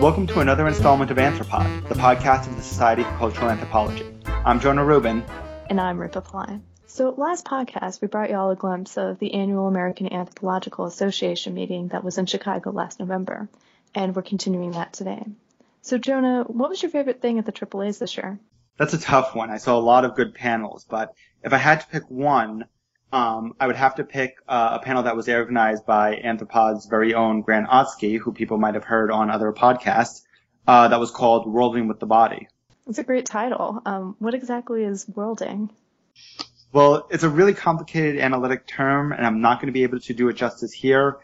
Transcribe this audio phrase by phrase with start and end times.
[0.00, 4.06] Welcome to another installment of Anthropod, the podcast of the Society for Cultural Anthropology.
[4.24, 5.22] I'm Jonah Rubin.
[5.68, 6.62] And I'm Rupa Pillai.
[6.86, 11.52] So, last podcast, we brought you all a glimpse of the annual American Anthropological Association
[11.52, 13.50] meeting that was in Chicago last November,
[13.94, 15.22] and we're continuing that today.
[15.82, 18.40] So, Jonah, what was your favorite thing at the AAA's this year?
[18.78, 19.50] That's a tough one.
[19.50, 21.12] I saw a lot of good panels, but
[21.44, 22.64] if I had to pick one,
[23.12, 27.14] um, I would have to pick uh, a panel that was organized by Anthropod's very
[27.14, 30.22] own Grant Otsuki, who people might have heard on other podcasts,
[30.66, 32.48] uh, that was called Worlding with the Body.
[32.86, 33.82] It's a great title.
[33.84, 35.70] Um, what exactly is worlding?
[36.72, 40.14] Well, it's a really complicated analytic term, and I'm not going to be able to
[40.14, 41.18] do it justice here.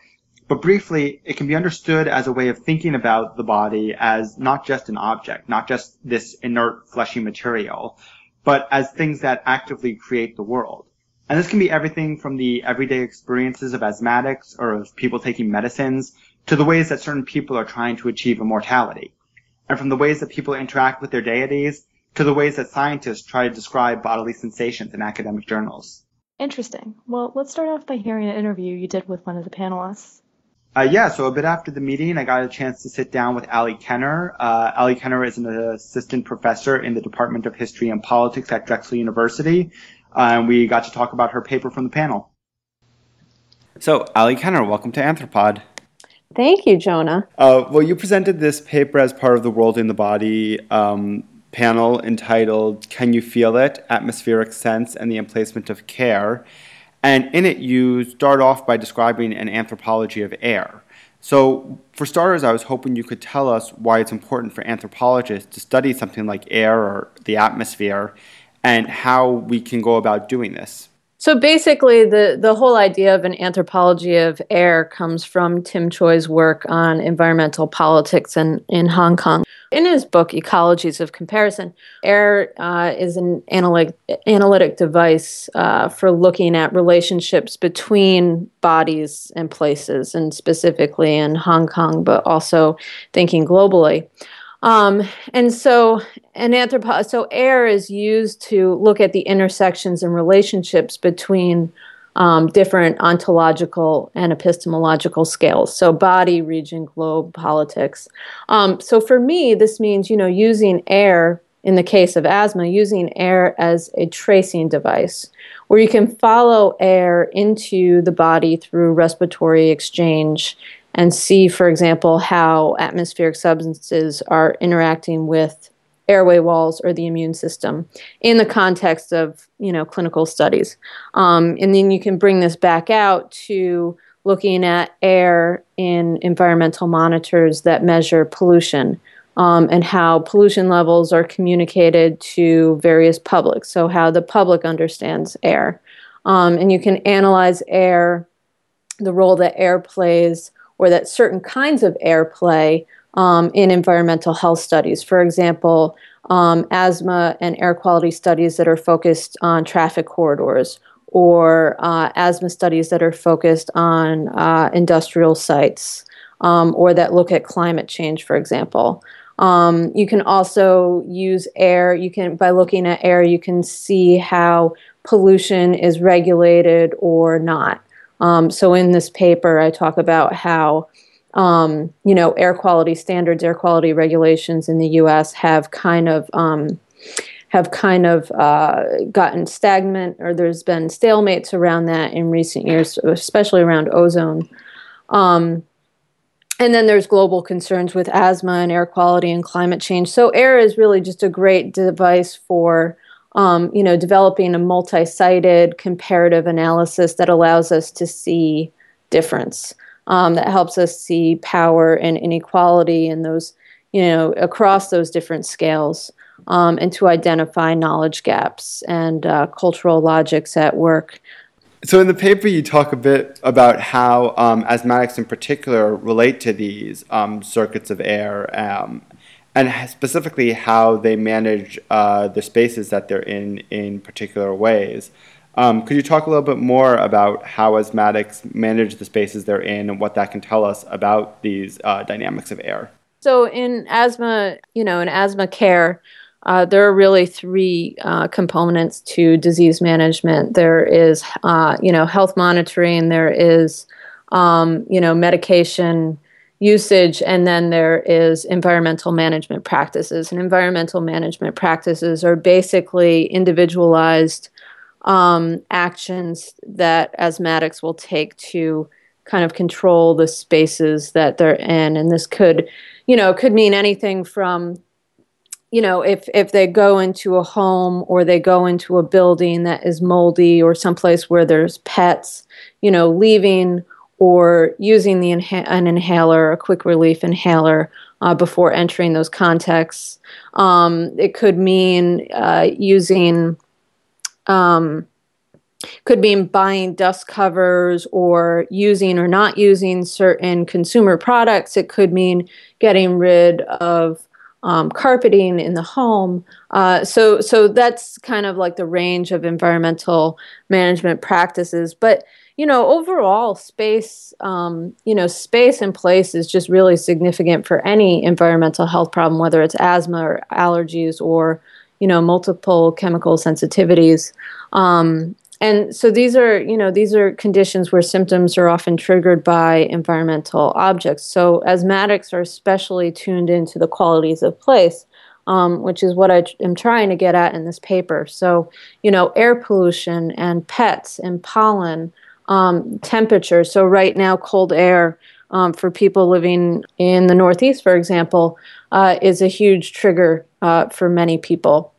[0.49, 4.39] But briefly, it can be understood as a way of thinking about the body as
[4.39, 7.99] not just an object, not just this inert fleshy material,
[8.45, 10.87] but as things that actively create the world.
[11.29, 15.51] And this can be everything from the everyday experiences of asthmatics or of people taking
[15.51, 16.15] medicines
[16.47, 19.13] to the ways that certain people are trying to achieve immortality.
[19.69, 23.27] And from the ways that people interact with their deities to the ways that scientists
[23.27, 26.05] try to describe bodily sensations in academic journals.
[26.39, 26.95] Interesting.
[27.07, 30.21] Well, let's start off by hearing an interview you did with one of the panelists.
[30.77, 33.35] Uh, yeah, so a bit after the meeting, I got a chance to sit down
[33.35, 34.37] with Ali Kenner.
[34.39, 38.67] Uh, Ali Kenner is an assistant professor in the Department of History and Politics at
[38.67, 39.71] Drexel University,
[40.17, 42.31] and we got to talk about her paper from the panel.
[43.79, 45.61] So, Ali Kenner, welcome to Anthropod.
[46.35, 47.29] Thank you, Jonah.
[47.39, 51.25] Uh, well, you presented this paper as part of the World in the Body um,
[51.53, 53.85] panel entitled Can You Feel It?
[53.91, 56.45] Atmospheric Sense and the Emplacement of Care.
[57.03, 60.83] And in it, you start off by describing an anthropology of air.
[61.21, 65.53] So, for starters, I was hoping you could tell us why it's important for anthropologists
[65.55, 68.15] to study something like air or the atmosphere
[68.67, 70.89] and how we can go about doing this.
[71.19, 76.29] So basically, the, the whole idea of an anthropology of air comes from Tim Choy's
[76.29, 79.45] work on environmental politics in, in Hong Kong.
[79.73, 86.11] In his book, Ecologies of Comparison, air uh, is an analytic, analytic device uh, for
[86.13, 92.77] looking at relationships between bodies and places, and specifically in Hong Kong, but also
[93.13, 94.09] thinking globally.
[94.63, 95.03] Um,
[95.33, 96.01] and so
[96.35, 101.73] an anthropo- so air is used to look at the intersections and relationships between
[102.17, 105.77] um, different ontological and epistemological scales.
[105.77, 108.09] So body, region, globe, politics.
[108.49, 112.65] Um, so for me, this means you know using air in the case of asthma,
[112.67, 115.29] using air as a tracing device,
[115.67, 120.57] where you can follow air into the body through respiratory exchange
[120.97, 125.71] and see, for example, how atmospheric substances are interacting with
[126.09, 127.89] airway walls or the immune system
[128.21, 130.77] in the context of you know clinical studies.
[131.15, 136.89] Um, and then you can bring this back out to looking at air in environmental
[136.89, 139.01] monitors that measure pollution
[139.37, 143.71] um, and how pollution levels are communicated to various publics.
[143.71, 145.81] So how the public understands air.
[146.25, 148.27] Um, and you can analyze air
[148.99, 154.35] the role that air plays or that certain kinds of air play um, in environmental
[154.35, 155.03] health studies.
[155.03, 155.97] For example,
[156.29, 162.51] um, asthma and air quality studies that are focused on traffic corridors, or uh, asthma
[162.51, 166.05] studies that are focused on uh, industrial sites,
[166.41, 169.03] um, or that look at climate change, for example.
[169.39, 171.95] Um, you can also use air.
[171.95, 177.81] You can by looking at air, you can see how pollution is regulated or not.
[178.21, 180.89] Um, so in this paper, I talk about how
[181.35, 185.33] um, you know air quality standards, air quality regulations in the U.S.
[185.35, 186.81] have kind of um,
[187.49, 192.99] have kind of uh, gotten stagnant, or there's been stalemates around that in recent years,
[192.99, 194.49] especially around ozone.
[195.11, 195.63] Um,
[196.59, 200.09] and then there's global concerns with asthma and air quality and climate change.
[200.09, 202.97] So air is really just a great device for
[203.37, 208.73] um, you know, developing a multi-sited comparative analysis that allows us to see
[209.11, 209.75] difference,
[210.07, 213.53] um, that helps us see power and inequality in those,
[213.93, 216.11] you know, across those different scales,
[216.49, 221.21] um, and to identify knowledge gaps and uh, cultural logics at work.
[221.85, 226.41] So, in the paper, you talk a bit about how um, asthmatics in particular relate
[226.41, 229.03] to these um, circuits of air um,
[229.57, 235.11] and specifically how they manage uh, the spaces that they're in in particular ways.
[235.55, 239.59] Um, could you talk a little bit more about how asthmatics manage the spaces they're
[239.59, 242.91] in and what that can tell us about these uh, dynamics of air?
[243.21, 246.03] So, in asthma, you know, in asthma care,
[246.43, 250.55] uh, there are really three uh, components to disease management.
[250.55, 253.09] There is, uh, you know, health monitoring.
[253.09, 253.87] There is,
[254.33, 256.19] um, you know, medication
[256.59, 260.33] usage, and then there is environmental management practices.
[260.33, 264.49] And environmental management practices are basically individualized
[265.03, 268.89] um, actions that asthmatics will take to
[269.25, 271.97] kind of control the spaces that they're in.
[271.97, 272.69] And this could,
[273.07, 274.83] you know, could mean anything from
[275.73, 279.65] you know if if they go into a home or they go into a building
[279.65, 282.47] that is moldy or someplace where there's pets
[282.83, 283.85] you know leaving
[284.19, 287.91] or using the inha- an inhaler a quick relief inhaler
[288.21, 290.19] uh, before entering those contexts
[290.55, 293.57] um, it could mean uh, using
[294.47, 295.07] um,
[296.05, 302.13] could mean buying dust covers or using or not using certain consumer products it could
[302.13, 302.49] mean
[302.79, 304.27] getting rid of
[304.67, 306.45] um, carpeting in the home.
[306.73, 310.39] Uh, so, so that's kind of like the range of environmental
[310.69, 311.95] management practices.
[311.95, 312.25] But
[312.57, 317.87] you know, overall, space, um, you know, space and place is just really significant for
[317.87, 321.61] any environmental health problem, whether it's asthma or allergies or
[322.01, 324.33] you know multiple chemical sensitivities.
[324.73, 329.43] Um, and so these are you know these are conditions where symptoms are often triggered
[329.43, 335.07] by environmental objects so asthmatics are especially tuned into the qualities of place
[335.47, 338.71] um, which is what i am trying to get at in this paper so
[339.03, 342.13] you know air pollution and pets and pollen
[342.49, 343.65] um, temperature.
[343.65, 345.19] So right now cold air
[345.51, 348.59] um, for people living in the northeast for example
[348.93, 351.93] uh, is a huge trigger uh, for many people.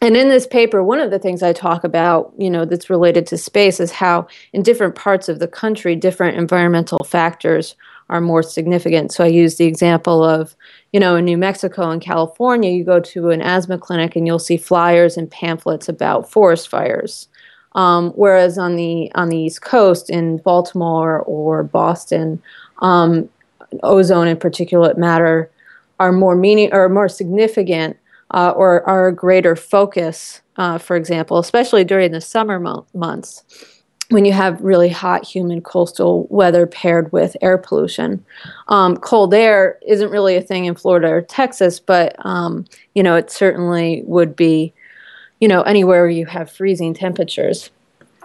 [0.00, 3.26] And in this paper one of the things i talk about you know that's related
[3.28, 7.74] to space is how in different parts of the country different environmental factors
[8.10, 9.12] are more significant.
[9.12, 10.54] So i use the example of
[10.92, 14.38] you know in new mexico and california you go to an asthma clinic and you'll
[14.38, 17.28] see flyers and pamphlets about forest fires
[17.78, 22.42] um, whereas on the on the east coast in baltimore or boston
[22.80, 23.28] um,
[23.82, 25.50] ozone and particulate matter
[26.00, 27.96] are more meaning or more significant
[28.32, 33.44] uh, or are a greater focus, uh, for example, especially during the summer mo- months
[34.10, 38.24] when you have really hot, humid coastal weather paired with air pollution.
[38.68, 42.64] Um, cold air isn't really a thing in Florida or Texas, but um,
[42.94, 44.72] you know it certainly would be,
[45.40, 47.70] you know, anywhere where you have freezing temperatures.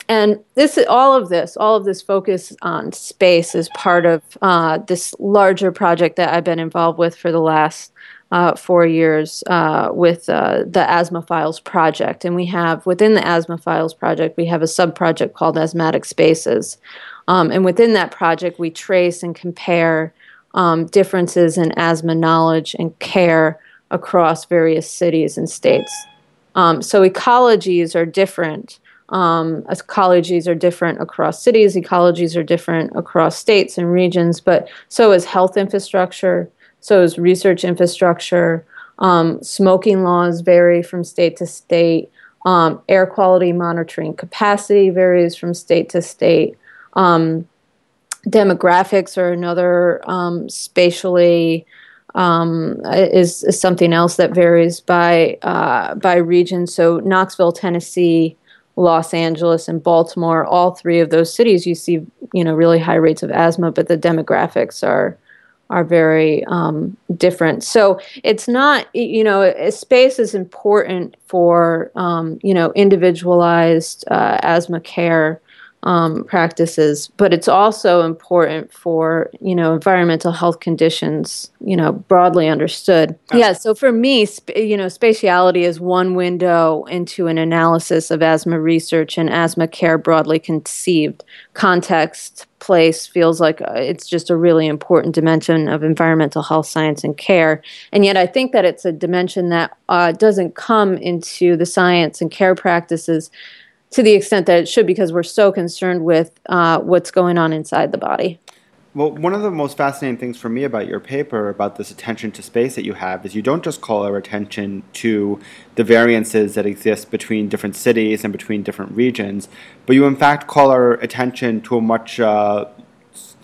[0.10, 4.80] And this, all of this, all of this focus on space is part of uh,
[4.80, 7.94] this larger project that I've been involved with for the last
[8.32, 12.26] uh, four years uh, with uh, the Asthma Files project.
[12.26, 16.04] And we have, within the Asthma Files project, we have a sub project called Asthmatic
[16.04, 16.78] Spaces.
[17.28, 20.14] Um, and within that project, we trace and compare
[20.54, 23.60] um, differences in asthma knowledge and care
[23.92, 25.92] across various cities and states.
[26.56, 28.80] Um, so ecologies are different.
[29.10, 35.12] Um, ecologies are different across cities, ecologies are different across states and regions, but so
[35.12, 38.66] is health infrastructure, so is research infrastructure.
[39.00, 42.10] Um, smoking laws vary from state to state.
[42.46, 46.58] Um, air quality monitoring capacity varies from state to state.
[46.94, 47.48] Um,
[48.28, 51.66] demographics are another um, spatially
[52.16, 56.68] um, is, is, something else that varies by uh, by region.
[56.68, 58.38] So Knoxville, Tennessee,
[58.76, 62.96] Los Angeles, and Baltimore, all three of those cities, you see you know really high
[62.96, 65.18] rates of asthma, but the demographics are
[65.70, 67.64] are very um, different.
[67.64, 74.80] So it's not, you know, space is important for, um, you know, individualized uh, asthma
[74.82, 75.42] care
[75.84, 82.48] um, practices, but it's also important for you know environmental health conditions, you know, broadly
[82.48, 83.18] understood.
[83.34, 83.54] Yeah.
[83.54, 88.60] So for me, sp- you know, spatiality is one window into an analysis of asthma
[88.60, 91.24] research and asthma care broadly conceived.
[91.54, 97.04] Context, place feels like uh, it's just a really important dimension of environmental health science
[97.04, 97.62] and care.
[97.92, 102.22] And yet, I think that it's a dimension that uh, doesn't come into the science
[102.22, 103.30] and care practices
[103.94, 107.54] to the extent that it should because we're so concerned with uh, what's going on
[107.54, 108.40] inside the body.
[108.96, 112.32] Well, one of the most fascinating things for me about your paper, about this attention
[112.34, 115.40] to space that you have, is you don't just call our attention to
[115.76, 119.50] the variances that exist between different cities and between different regions,
[119.88, 122.66] but you in fact call our attention to a much uh,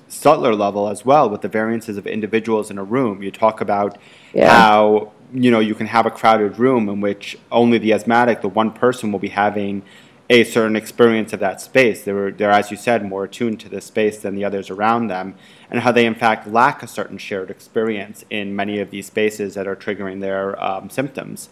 [0.07, 3.23] subtler level as well with the variances of individuals in a room.
[3.23, 3.97] You talk about
[4.33, 4.53] yeah.
[4.53, 8.49] how you know you can have a crowded room in which only the asthmatic, the
[8.49, 9.81] one person, will be having
[10.29, 12.03] a certain experience of that space.
[12.03, 15.35] They're, they're, as you said, more attuned to the space than the others around them,
[15.71, 19.55] and how they, in fact, lack a certain shared experience in many of these spaces
[19.55, 21.49] that are triggering their um, symptoms.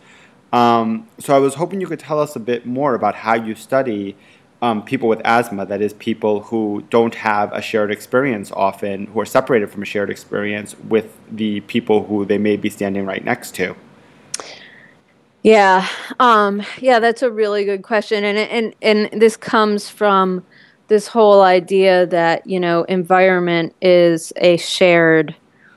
[0.53, 3.55] Um, so, I was hoping you could tell us a bit more about how you
[3.55, 4.15] study
[4.61, 9.19] um, people with asthma, that is, people who don't have a shared experience often, who
[9.19, 13.23] are separated from a shared experience with the people who they may be standing right
[13.23, 13.75] next to?
[15.47, 15.87] Yeah,
[16.19, 20.43] um, yeah, that's a really good question, and and and this comes from
[20.89, 25.33] this whole idea that you know environment is a shared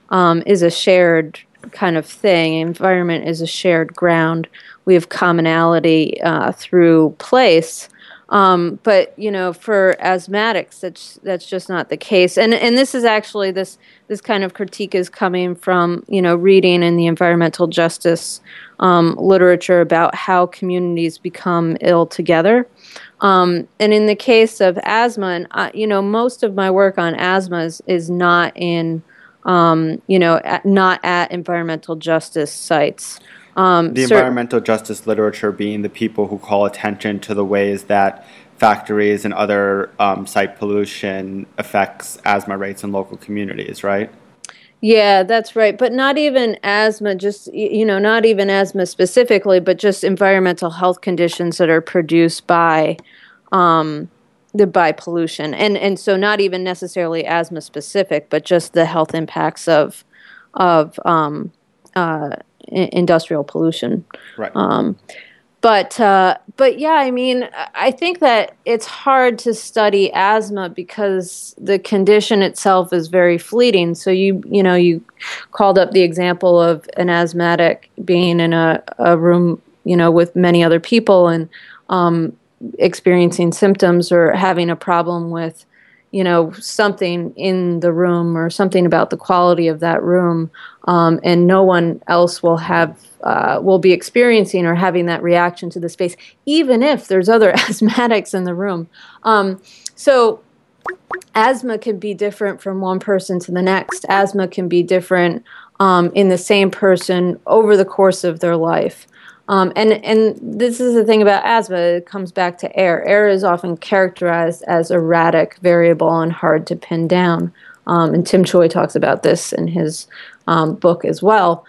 [0.09, 1.39] um, is a shared
[1.71, 2.55] kind of thing.
[2.55, 4.49] Environment is a shared ground.
[4.87, 7.89] We have commonality uh, through place.
[8.31, 12.39] Um, but you know, for asthmatics, that's that's just not the case.
[12.39, 16.37] And and this is actually this this kind of critique is coming from you know
[16.37, 18.41] reading in the environmental justice
[18.79, 22.69] um, literature about how communities become ill together.
[23.21, 26.99] Um, and in the case of asthma, and uh, you know, most of my work
[26.99, 29.03] on asthma is, is not in
[29.45, 33.21] um, you know, at, not at environmental justice sites.
[33.57, 38.27] Um, the environmental justice literature being the people who call attention to the ways that
[38.59, 44.11] factories and other um, site pollution affects asthma rates in local communities, right?
[44.83, 45.77] Yeah, that's right.
[45.77, 51.01] But not even asthma, just, you know, not even asthma specifically, but just environmental health
[51.01, 52.97] conditions that are produced by
[53.53, 54.11] um,
[54.55, 55.55] the by pollution.
[55.55, 60.05] And, and so not even necessarily asthma specific, but just the health impacts of,
[60.55, 61.53] of um,
[61.95, 62.37] uh,
[62.71, 64.05] industrial pollution.
[64.37, 64.53] Right.
[64.55, 64.97] Um,
[65.61, 71.55] but uh, but yeah, I mean, I think that it's hard to study asthma because
[71.59, 73.95] the condition itself is very fleeting.
[73.95, 75.05] So you you know you
[75.53, 80.35] called up the example of an asthmatic being in a, a room you know with
[80.35, 81.49] many other people and
[81.91, 82.35] um,
[82.79, 85.67] experiencing symptoms or having a problem with
[86.11, 90.51] you know something in the room or something about the quality of that room
[90.85, 95.71] um, and no one else will have uh, will be experiencing or having that reaction
[95.71, 98.89] to the space even if there's other asthmatics in the room.
[99.23, 99.61] Um,
[99.95, 100.43] so
[101.35, 104.07] asthma can be different from one person to the next.
[104.09, 105.45] Asthma can be different
[105.79, 109.07] um, in the same person over the course of their life
[109.51, 111.77] um, and and this is the thing about asthma.
[111.77, 113.05] It comes back to air.
[113.05, 117.53] Air is often characterized as erratic, variable, and hard to pin down.
[117.89, 120.07] Um, and Tim Choy talks about this in his
[120.47, 121.67] um, book as well.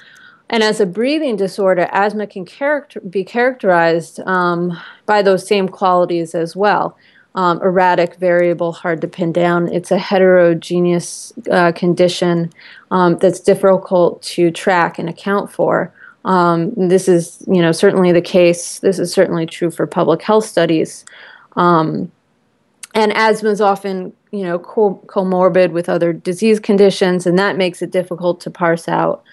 [0.48, 6.36] And as a breathing disorder, asthma can character- be characterized um, by those same qualities
[6.36, 6.96] as well.
[7.34, 9.74] Um, erratic, variable, hard to pin down.
[9.74, 12.54] It's a heterogeneous uh, condition
[12.92, 15.92] um, that's difficult to track and account for.
[16.26, 18.80] Um, this is, you know, certainly the case.
[18.80, 21.04] This is certainly true for public health studies.
[21.56, 22.12] Um,
[22.94, 27.82] and asthma is often, you know, co- comorbid with other disease conditions, and that makes
[27.82, 29.24] it difficult to parse out.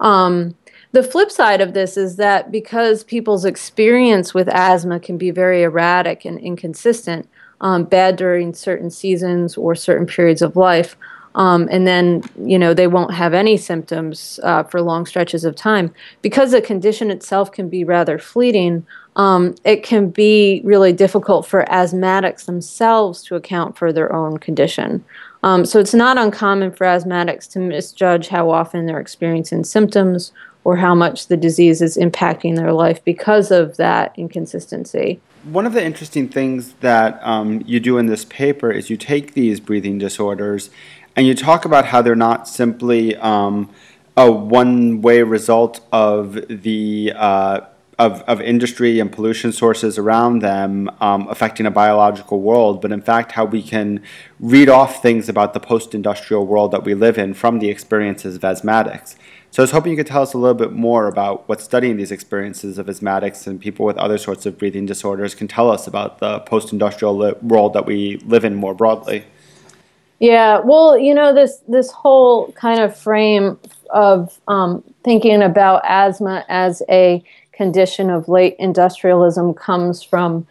[0.00, 0.54] Um,
[0.92, 5.62] the flip side of this is that because people's experience with asthma can be very
[5.62, 7.28] erratic and inconsistent,
[7.60, 10.96] um, bad during certain seasons or certain periods of life,
[11.34, 15.54] um, and then you know they won't have any symptoms uh, for long stretches of
[15.54, 15.92] time.
[16.22, 18.86] Because the condition itself can be rather fleeting
[19.16, 25.04] um, it can be really difficult for asthmatics themselves to account for their own condition.
[25.42, 30.32] Um, so it's not uncommon for asthmatics to misjudge how often they're experiencing symptoms
[30.64, 35.20] or how much the disease is impacting their life because of that inconsistency.
[35.44, 39.34] One of the interesting things that um, you do in this paper is you take
[39.34, 40.70] these breathing disorders
[41.16, 43.70] and you talk about how they're not simply um,
[44.16, 47.60] a one-way result of the uh,
[47.98, 53.00] of, of industry and pollution sources around them um, affecting a biological world, but in
[53.00, 54.02] fact how we can
[54.40, 58.42] read off things about the post-industrial world that we live in from the experiences of
[58.42, 59.14] asthmatics.
[59.52, 61.96] So I was hoping you could tell us a little bit more about what studying
[61.96, 65.86] these experiences of asthmatics and people with other sorts of breathing disorders can tell us
[65.86, 69.24] about the post-industrial li- world that we live in more broadly.
[70.24, 73.58] Yeah, well, you know this this whole kind of frame
[73.90, 80.46] of um, thinking about asthma as a condition of late industrialism comes from,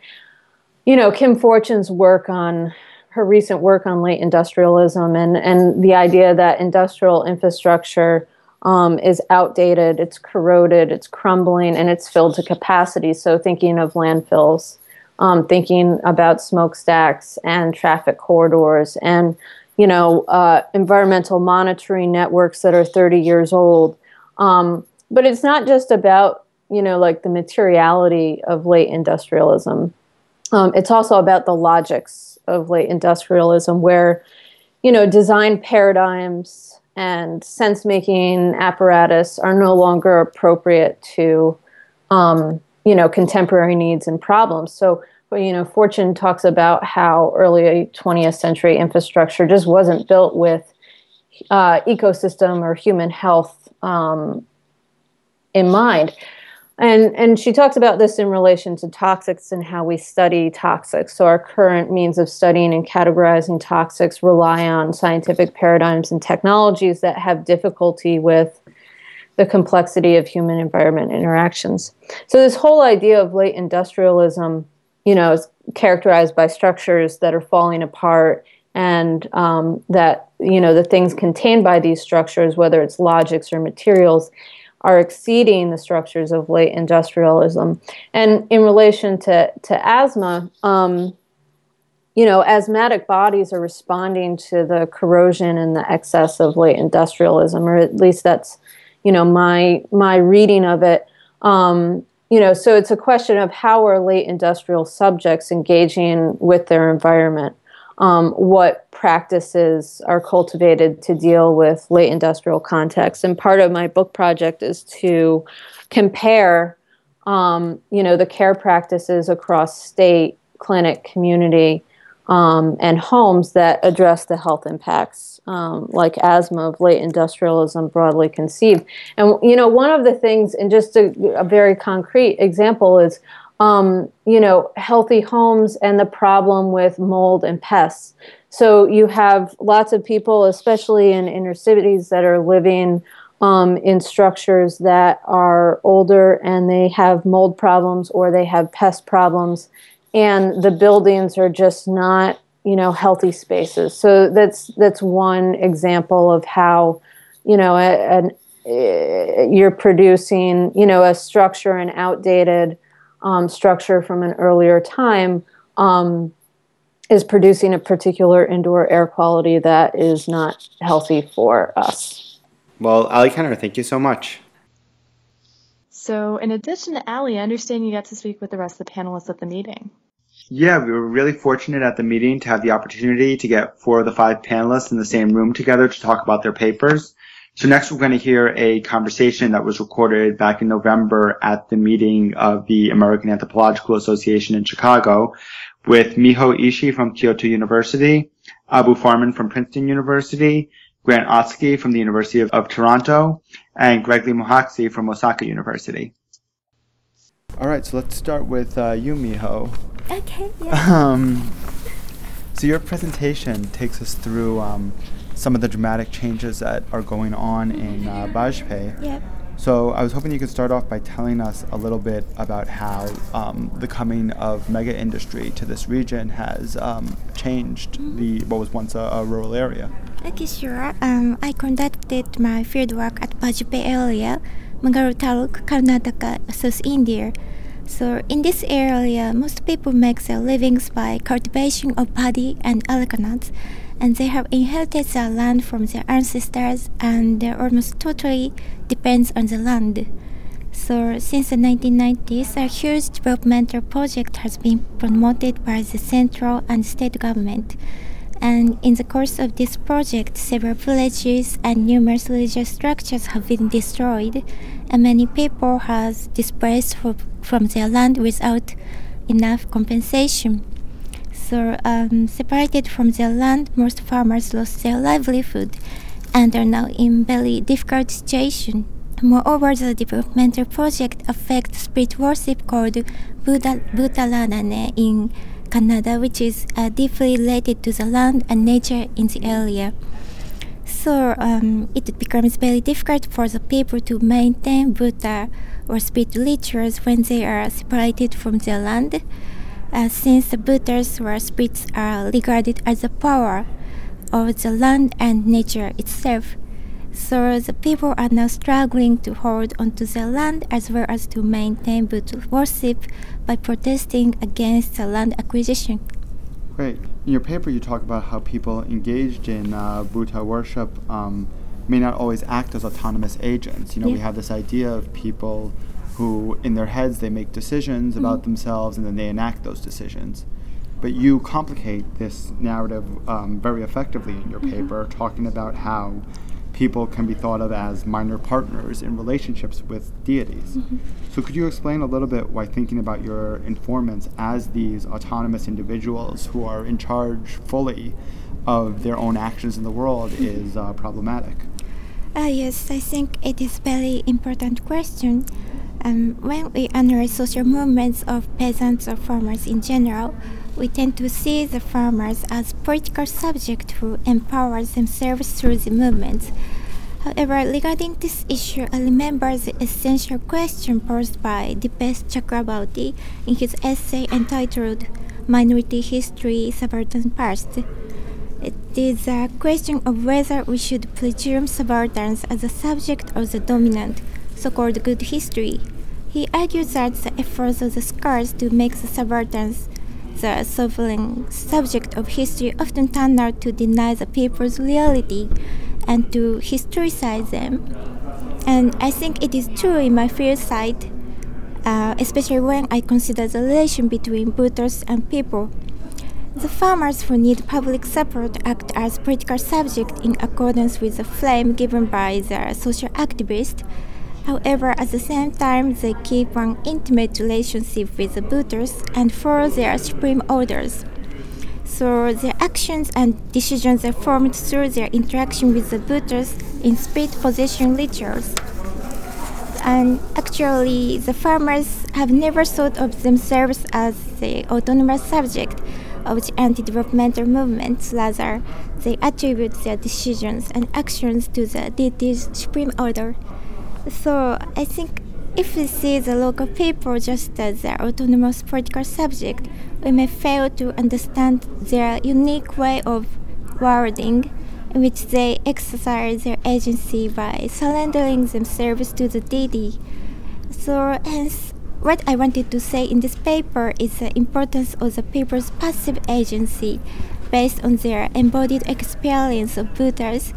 [0.86, 2.72] you know, Kim Fortun's work on
[3.10, 8.28] her recent work on late industrialism and and the idea that industrial infrastructure
[8.62, 13.12] um, is outdated, it's corroded, it's crumbling, and it's filled to capacity.
[13.12, 14.78] So thinking of landfills
[15.20, 19.36] um, thinking about smokestacks and traffic corridors and
[19.78, 23.98] you know uh, environmental monitoring networks that are 30 years old.
[24.38, 29.94] Um, but it's not just about you know like the materiality of late industrialism.
[30.52, 34.24] Um, it's also about the logics of late industrialism where
[34.82, 41.58] you know design paradigms and sense making apparatus are no longer appropriate to
[42.12, 44.72] um, you know contemporary needs and problems.
[44.72, 45.04] So
[45.36, 50.74] you know, Fortun talks about how early 20th century infrastructure just wasn't built with
[51.50, 54.46] uh, ecosystem or human health um,
[55.54, 56.16] in mind.
[56.80, 61.12] And, and she talks about this in relation to toxics and how we study toxics.
[61.12, 67.02] So, our current means of studying and categorizing toxics rely on scientific paradigms and technologies
[67.02, 68.60] that have difficulty with
[69.36, 71.94] the complexity of human environment interactions.
[72.26, 74.68] So, this whole idea of late industrialism,
[75.06, 78.46] you know, is characterized by structures that are falling apart
[78.76, 83.60] and um, that, you know, the things contained by these structures, whether it's logics or
[83.60, 84.32] materials,
[84.82, 87.80] are exceeding the structures of late industrialism.
[88.14, 91.14] And in relation to, to asthma, um,
[92.16, 97.64] you know, asthmatic bodies are responding to the corrosion and the excess of late industrialism,
[97.64, 98.58] or at least that's,
[99.04, 101.08] you know, my my reading of it.
[101.42, 106.66] Um, you know, so it's a question of how are late industrial subjects engaging with
[106.66, 107.56] their environment
[108.00, 113.24] um, what practices are cultivated to deal with late industrial contexts.
[113.24, 115.46] And part of my book project is to
[115.92, 116.76] compare,
[117.28, 121.84] um, you know, the care practices across state, clinic, community,
[122.28, 128.30] um, and homes that address the health impacts, um, like asthma of late industrialism broadly
[128.30, 128.86] conceived.
[129.18, 133.20] And you know, one of the things, and just a, a very concrete example is
[133.60, 138.14] um, you know, healthy homes and the problem with mold and pests.
[138.50, 143.04] So you have lots of people, especially in inner cities, that are living
[143.42, 149.06] um, in structures that are older and they have mold problems or they have pest
[149.06, 149.70] problems,
[150.14, 153.96] and the buildings are just not, you know, healthy spaces.
[153.96, 157.02] So that's that's one example of how,
[157.46, 158.32] you know, an
[158.66, 162.78] you're producing, you know, a structure and outdated
[163.22, 165.44] um, structure from an earlier time
[165.78, 166.34] um,
[167.10, 172.40] is producing a particular indoor air quality that is not healthy for us.
[172.80, 174.40] Well, Ali Kenner, thank you so much.
[175.90, 178.88] So, in addition to Ali, I understand you got to speak with the rest of
[178.88, 179.90] the panelists at the meeting.
[180.50, 184.00] Yeah, we were really fortunate at the meeting to have the opportunity to get four
[184.00, 187.16] of the five panelists in the same room together to talk about their papers.
[187.56, 191.70] So next we're going to hear a conversation that was recorded back in November at
[191.70, 195.34] the meeting of the American Anthropological Association in Chicago
[195.86, 198.32] with Miho Ishii from Kyoto University,
[198.68, 200.72] Abou Farman from Princeton University,
[201.04, 203.44] Grant Otsuki from the University of, of Toronto,
[203.76, 206.14] and Gergely Mohácsi from Osaka University.
[207.60, 209.70] All right, so let's start with uh, you, Miho.
[210.10, 210.50] Okay.
[210.64, 210.94] Yeah.
[210.94, 211.52] Um,
[212.54, 214.94] so your presentation takes us through um,
[215.36, 219.02] some of the dramatic changes that are going on in uh, Bajpe.
[219.02, 219.24] Yep.
[219.58, 222.68] So I was hoping you could start off by telling us a little bit about
[222.68, 228.18] how um, the coming of mega industry to this region has um, changed mm-hmm.
[228.18, 229.92] the what was once a, a, rural area.
[230.26, 230.94] Okay, sure.
[231.02, 234.42] Um, I conducted my fieldwork at Bajpe area,
[234.82, 237.32] Mangalore Taluk, Karnataka, South India.
[237.86, 243.18] So in this area, most people make their livings by cultivation of paddy and areca
[244.00, 248.54] and they have inherited the land from their ancestors and they almost totally
[248.88, 250.06] depends on the land.
[250.72, 256.86] So since the 1990s, a huge developmental project has been promoted by the central and
[256.86, 257.78] state government.
[258.44, 263.70] And in the course of this project, several villages and numerous religious structures have been
[263.70, 264.44] destroyed,
[264.90, 266.98] and many people have displaced
[267.42, 268.76] from their land without
[269.30, 270.62] enough compensation.
[271.32, 275.78] So, um, separated from their land, most farmers lost their livelihood
[276.34, 278.84] and are now in very difficult situation.
[279.22, 282.96] Moreover, the developmental project affects spirit worship called
[283.46, 285.32] Bhuta, Bhuta Bhutaradhane in
[285.74, 289.92] Kannada, which is uh, deeply related to the land and nature in the area.
[290.86, 295.50] So um, it becomes very difficult for the people to maintain Bhuta
[295.90, 299.24] or spirit rituals when they are separated from their land
[299.92, 303.66] uh, since the Bhutas or spirits are regarded as the power
[304.32, 306.56] of the land and nature itself.
[307.12, 311.42] So the people are now struggling to hold onto their land as well as to
[311.42, 313.06] maintain Bhuta worship
[313.46, 316.00] by protesting against the land acquisition.
[316.76, 316.98] Great.
[317.26, 321.48] In your paper, you talk about how people engaged in uh, Bhuta worship um,
[321.88, 323.96] may not always act as autonomous agents.
[323.96, 324.14] You know, yeah.
[324.16, 325.72] we have this idea of people
[326.16, 328.26] who, in their heads, they make decisions mm-hmm.
[328.26, 330.46] about themselves and then they enact those decisions.
[331.02, 334.82] But you complicate this narrative um, very effectively in your mm-hmm.
[334.84, 336.22] paper, talking about how
[336.74, 340.78] people can be thought of as minor partners in relationships with deities.
[340.78, 340.98] Mm-hmm.
[341.32, 345.68] So, could you explain a little bit why thinking about your informants as these autonomous
[345.68, 348.14] individuals who are in charge fully
[348.66, 350.46] of their own actions in the world mm-hmm.
[350.46, 351.58] is uh, problematic?
[352.36, 355.46] Uh, yes, I think it is very important question.
[356.06, 360.36] Um, when we analyze social movements of peasants or farmers in general,
[360.76, 366.52] we tend to see the farmers as political subjects who empower themselves through the movements.
[367.22, 373.16] However, regarding this issue, I remember the essential question posed by Dipesh Chakrabarty
[373.48, 375.06] in his essay entitled
[375.48, 377.78] Minority History Subaltern Past.
[378.62, 383.60] It is a question of whether we should presume subalterns as a subject of the
[383.62, 384.22] dominant,
[384.58, 385.80] so called good history.
[386.34, 389.88] He argues that the efforts of the scholars to make the subalterns
[390.42, 395.48] the sovereign subject of history often turn out to deny the people's reality
[396.08, 397.86] and to historicize them.
[398.66, 401.06] And I think it is true in my field side,
[401.86, 405.70] uh, especially when I consider the relation between Bhutas and people.
[406.56, 411.74] The farmers who need public support act as political subjects in accordance with the frame
[411.74, 413.84] given by the social activists
[414.46, 419.70] However, at the same time, they keep an intimate relationship with the Bhutas and follow
[419.70, 421.06] their supreme orders.
[421.86, 427.32] So their actions and decisions are formed through their interaction with the Bhutas in spirit
[427.42, 428.54] possession rituals.
[429.86, 435.82] And actually, the farmers have never thought of themselves as the autonomous subject
[436.26, 438.10] of the anti-developmental movement.
[438.14, 438.62] Rather,
[439.00, 443.36] they attribute their decisions and actions to the deity's supreme order.
[444.10, 445.22] So I think
[445.56, 449.68] if we see the local people just as their autonomous political subject,
[450.04, 453.28] we may fail to understand their unique way of
[453.80, 454.50] worlding
[454.94, 460.00] in which they exercise their agency by surrendering themselves to the deity.
[460.72, 465.24] So hence what I wanted to say in this paper is the importance of the
[465.24, 467.00] people's passive agency
[467.50, 470.54] based on their embodied experience of Bhutas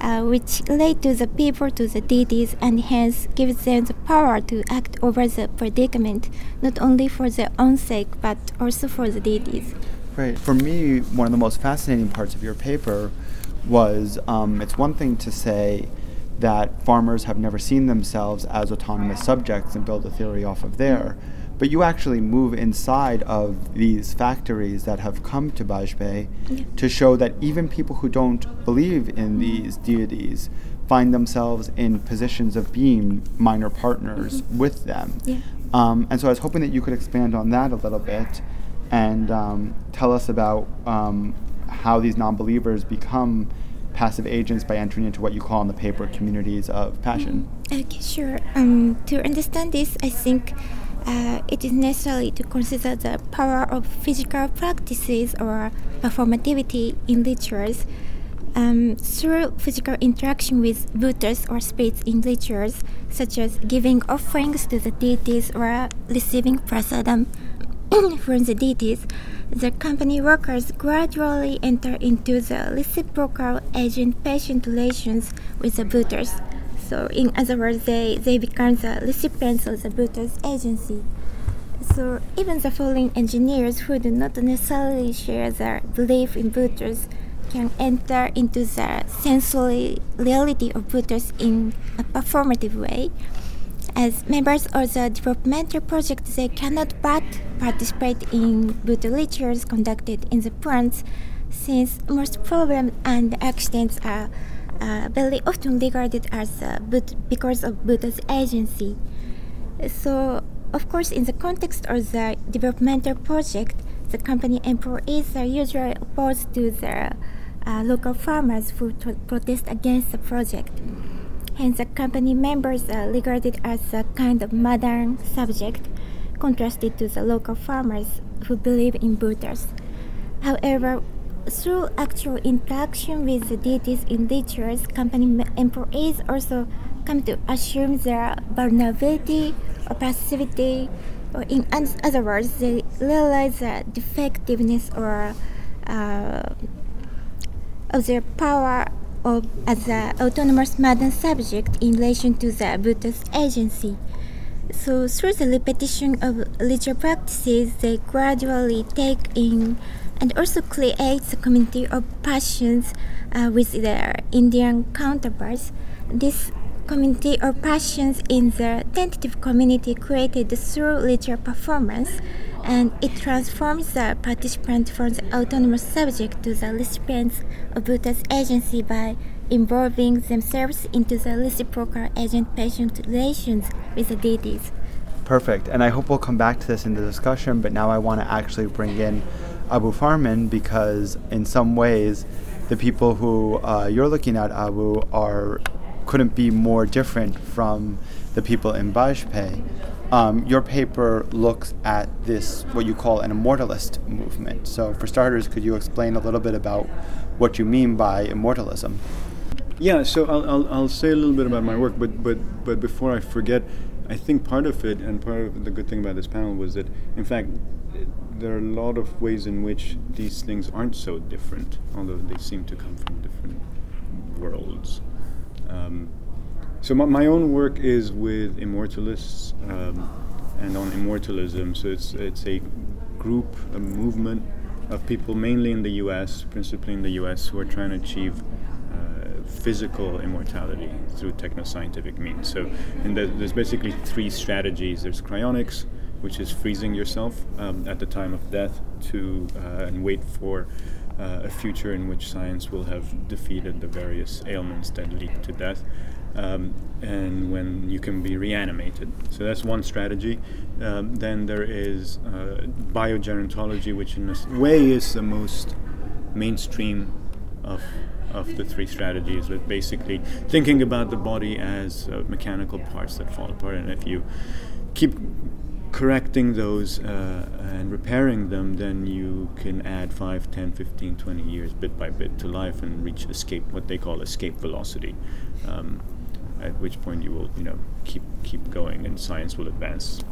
[0.00, 4.40] uh, which relate to the people, to the deities, and hence gives them the power
[4.40, 6.28] to act over the predicament,
[6.62, 9.74] not only for their own sake, but also for the deities.
[10.16, 10.38] Right.
[10.38, 13.10] For me, one of the most fascinating parts of your paper
[13.66, 15.88] was um, it's one thing to say
[16.40, 20.78] that farmers have never seen themselves as autonomous subjects and build a theory off of
[20.78, 21.16] there.
[21.60, 26.64] But you actually move inside of these factories that have come to Bajpe yeah.
[26.76, 30.48] to show that even people who don't believe in these deities
[30.88, 34.56] find themselves in positions of being minor partners mm-hmm.
[34.56, 35.18] with them.
[35.26, 35.36] Yeah.
[35.74, 38.40] Um, and so I was hoping that you could expand on that a little bit
[38.90, 41.34] and um, tell us about um,
[41.68, 43.50] how these non believers become
[43.92, 47.46] passive agents by entering into what you call in the paper communities of passion.
[47.68, 47.80] Mm-hmm.
[47.82, 48.38] Okay, sure.
[48.54, 50.54] Um, to understand this, I think
[51.06, 57.86] uh, it is necessary to consider the power of physical practices or performativity in rituals.
[58.54, 64.80] Um, through physical interaction with Bhutas or spirits in rituals, such as giving offerings to
[64.80, 67.26] the deities or receiving prasadam
[68.18, 69.06] from the deities,
[69.50, 76.40] the company workers gradually enter into the reciprocal agent-patient relations with the Bhutas.
[76.90, 81.04] So in other words, they, they become the recipients of the Bhuta's agency.
[81.94, 87.08] So even the foreign engineers who do not necessarily share their belief in Bhutas
[87.48, 93.12] can enter into the sensory reality of Bhutas in a performative way.
[93.94, 97.22] As members of the developmental project, they cannot but
[97.60, 101.04] participate in Bhuta rituals conducted in the plants,
[101.50, 104.28] since most problems and accidents are
[104.80, 105.08] uh,
[105.46, 106.78] often regarded as uh,
[107.28, 108.96] because of Bhuta's agency.
[109.88, 113.76] So, of course, in the context of the developmental project,
[114.10, 117.12] the company employees are usually opposed to the
[117.66, 120.80] uh, local farmers who t- protest against the project.
[121.56, 125.88] Hence, the company members are regarded as a kind of modern subject,
[126.38, 129.68] contrasted to the local farmers who believe in Bhutas.
[130.40, 131.02] However,
[131.50, 136.66] through actual interaction with the deities in rituals, company employees also
[137.04, 139.54] come to assume their vulnerability
[139.88, 140.88] or passivity,
[141.34, 141.66] or in
[142.04, 145.34] other words, they realize the defectiveness or
[145.86, 146.54] uh,
[147.90, 148.86] of their power
[149.24, 153.98] of, as an autonomous modern subject in relation to the Bhuta's agency.
[154.72, 159.76] So, through the repetition of ritual practices, they gradually take in
[160.20, 162.92] and also creates a community of passions
[163.32, 165.72] uh, with their Indian counterparts.
[166.12, 166.52] This
[166.86, 172.10] community of passions in the tentative community created through literal performance
[172.64, 178.82] and it transforms the participant from the autonomous subject to the recipients of Bhuta's agency
[178.82, 179.16] by
[179.50, 184.72] involving themselves into the reciprocal agent-patient relations with the deities.
[185.24, 185.68] Perfect.
[185.68, 188.20] And I hope we'll come back to this in the discussion, but now I want
[188.20, 189.22] to actually bring in
[189.70, 192.26] Abou Farman because in some ways
[192.68, 195.60] the people who uh, you're looking at, Abou, are
[196.06, 197.98] couldn't be more different from
[198.34, 199.62] the people in Bajpe.
[200.12, 204.66] Um, your paper looks at this, what you call an immortalist movement.
[204.66, 206.86] So, for starters, could you explain a little bit about
[207.38, 208.98] what you mean by immortalism?
[209.78, 212.80] Yeah, so I'll, I'll, I'll say a little bit about my work, but, but, but
[212.80, 213.62] before I forget,
[214.08, 216.74] I think part of it, and part of the good thing about this panel was
[216.74, 217.50] that, in fact,
[218.40, 222.38] there are a lot of ways in which these things aren't so different, although they
[222.38, 223.60] seem to come from different
[224.38, 225.02] worlds.
[225.68, 226.08] Um,
[226.80, 230.08] so my, my, own work is with immortalists um,
[230.58, 231.74] and on immortalism.
[231.74, 232.60] So it's it's a
[233.18, 234.42] group, a movement
[234.88, 238.42] of people, mainly in the U.S., principally in the U.S., who are trying to achieve
[238.92, 242.50] uh, physical immortality through technoscientific means.
[242.50, 242.68] So
[243.04, 245.02] the, there's basically three strategies.
[245.02, 245.84] There's cryonics,
[246.20, 248.80] which is freezing yourself um, at the time of death
[249.10, 250.66] to uh, and wait for.
[251.18, 255.52] Uh, a future in which science will have defeated the various ailments that lead to
[255.52, 255.84] death
[256.34, 259.10] um, and when you can be reanimated.
[259.30, 260.38] So that's one strategy.
[260.80, 265.74] Um, then there is uh, biogerontology, which in a way is the most
[266.34, 267.12] mainstream
[267.64, 267.82] of
[268.32, 269.48] of the three strategies.
[269.48, 274.06] But basically, thinking about the body as uh, mechanical parts that fall apart, and if
[274.06, 274.24] you
[274.94, 275.14] keep
[275.92, 281.72] correcting those uh, and repairing them, then you can add 5, 10, 15, 20 years
[281.72, 285.14] bit by bit to life and reach escape, what they call escape velocity.
[285.66, 286.00] Um,
[286.62, 290.22] at which point you will you know keep keep going and science will advance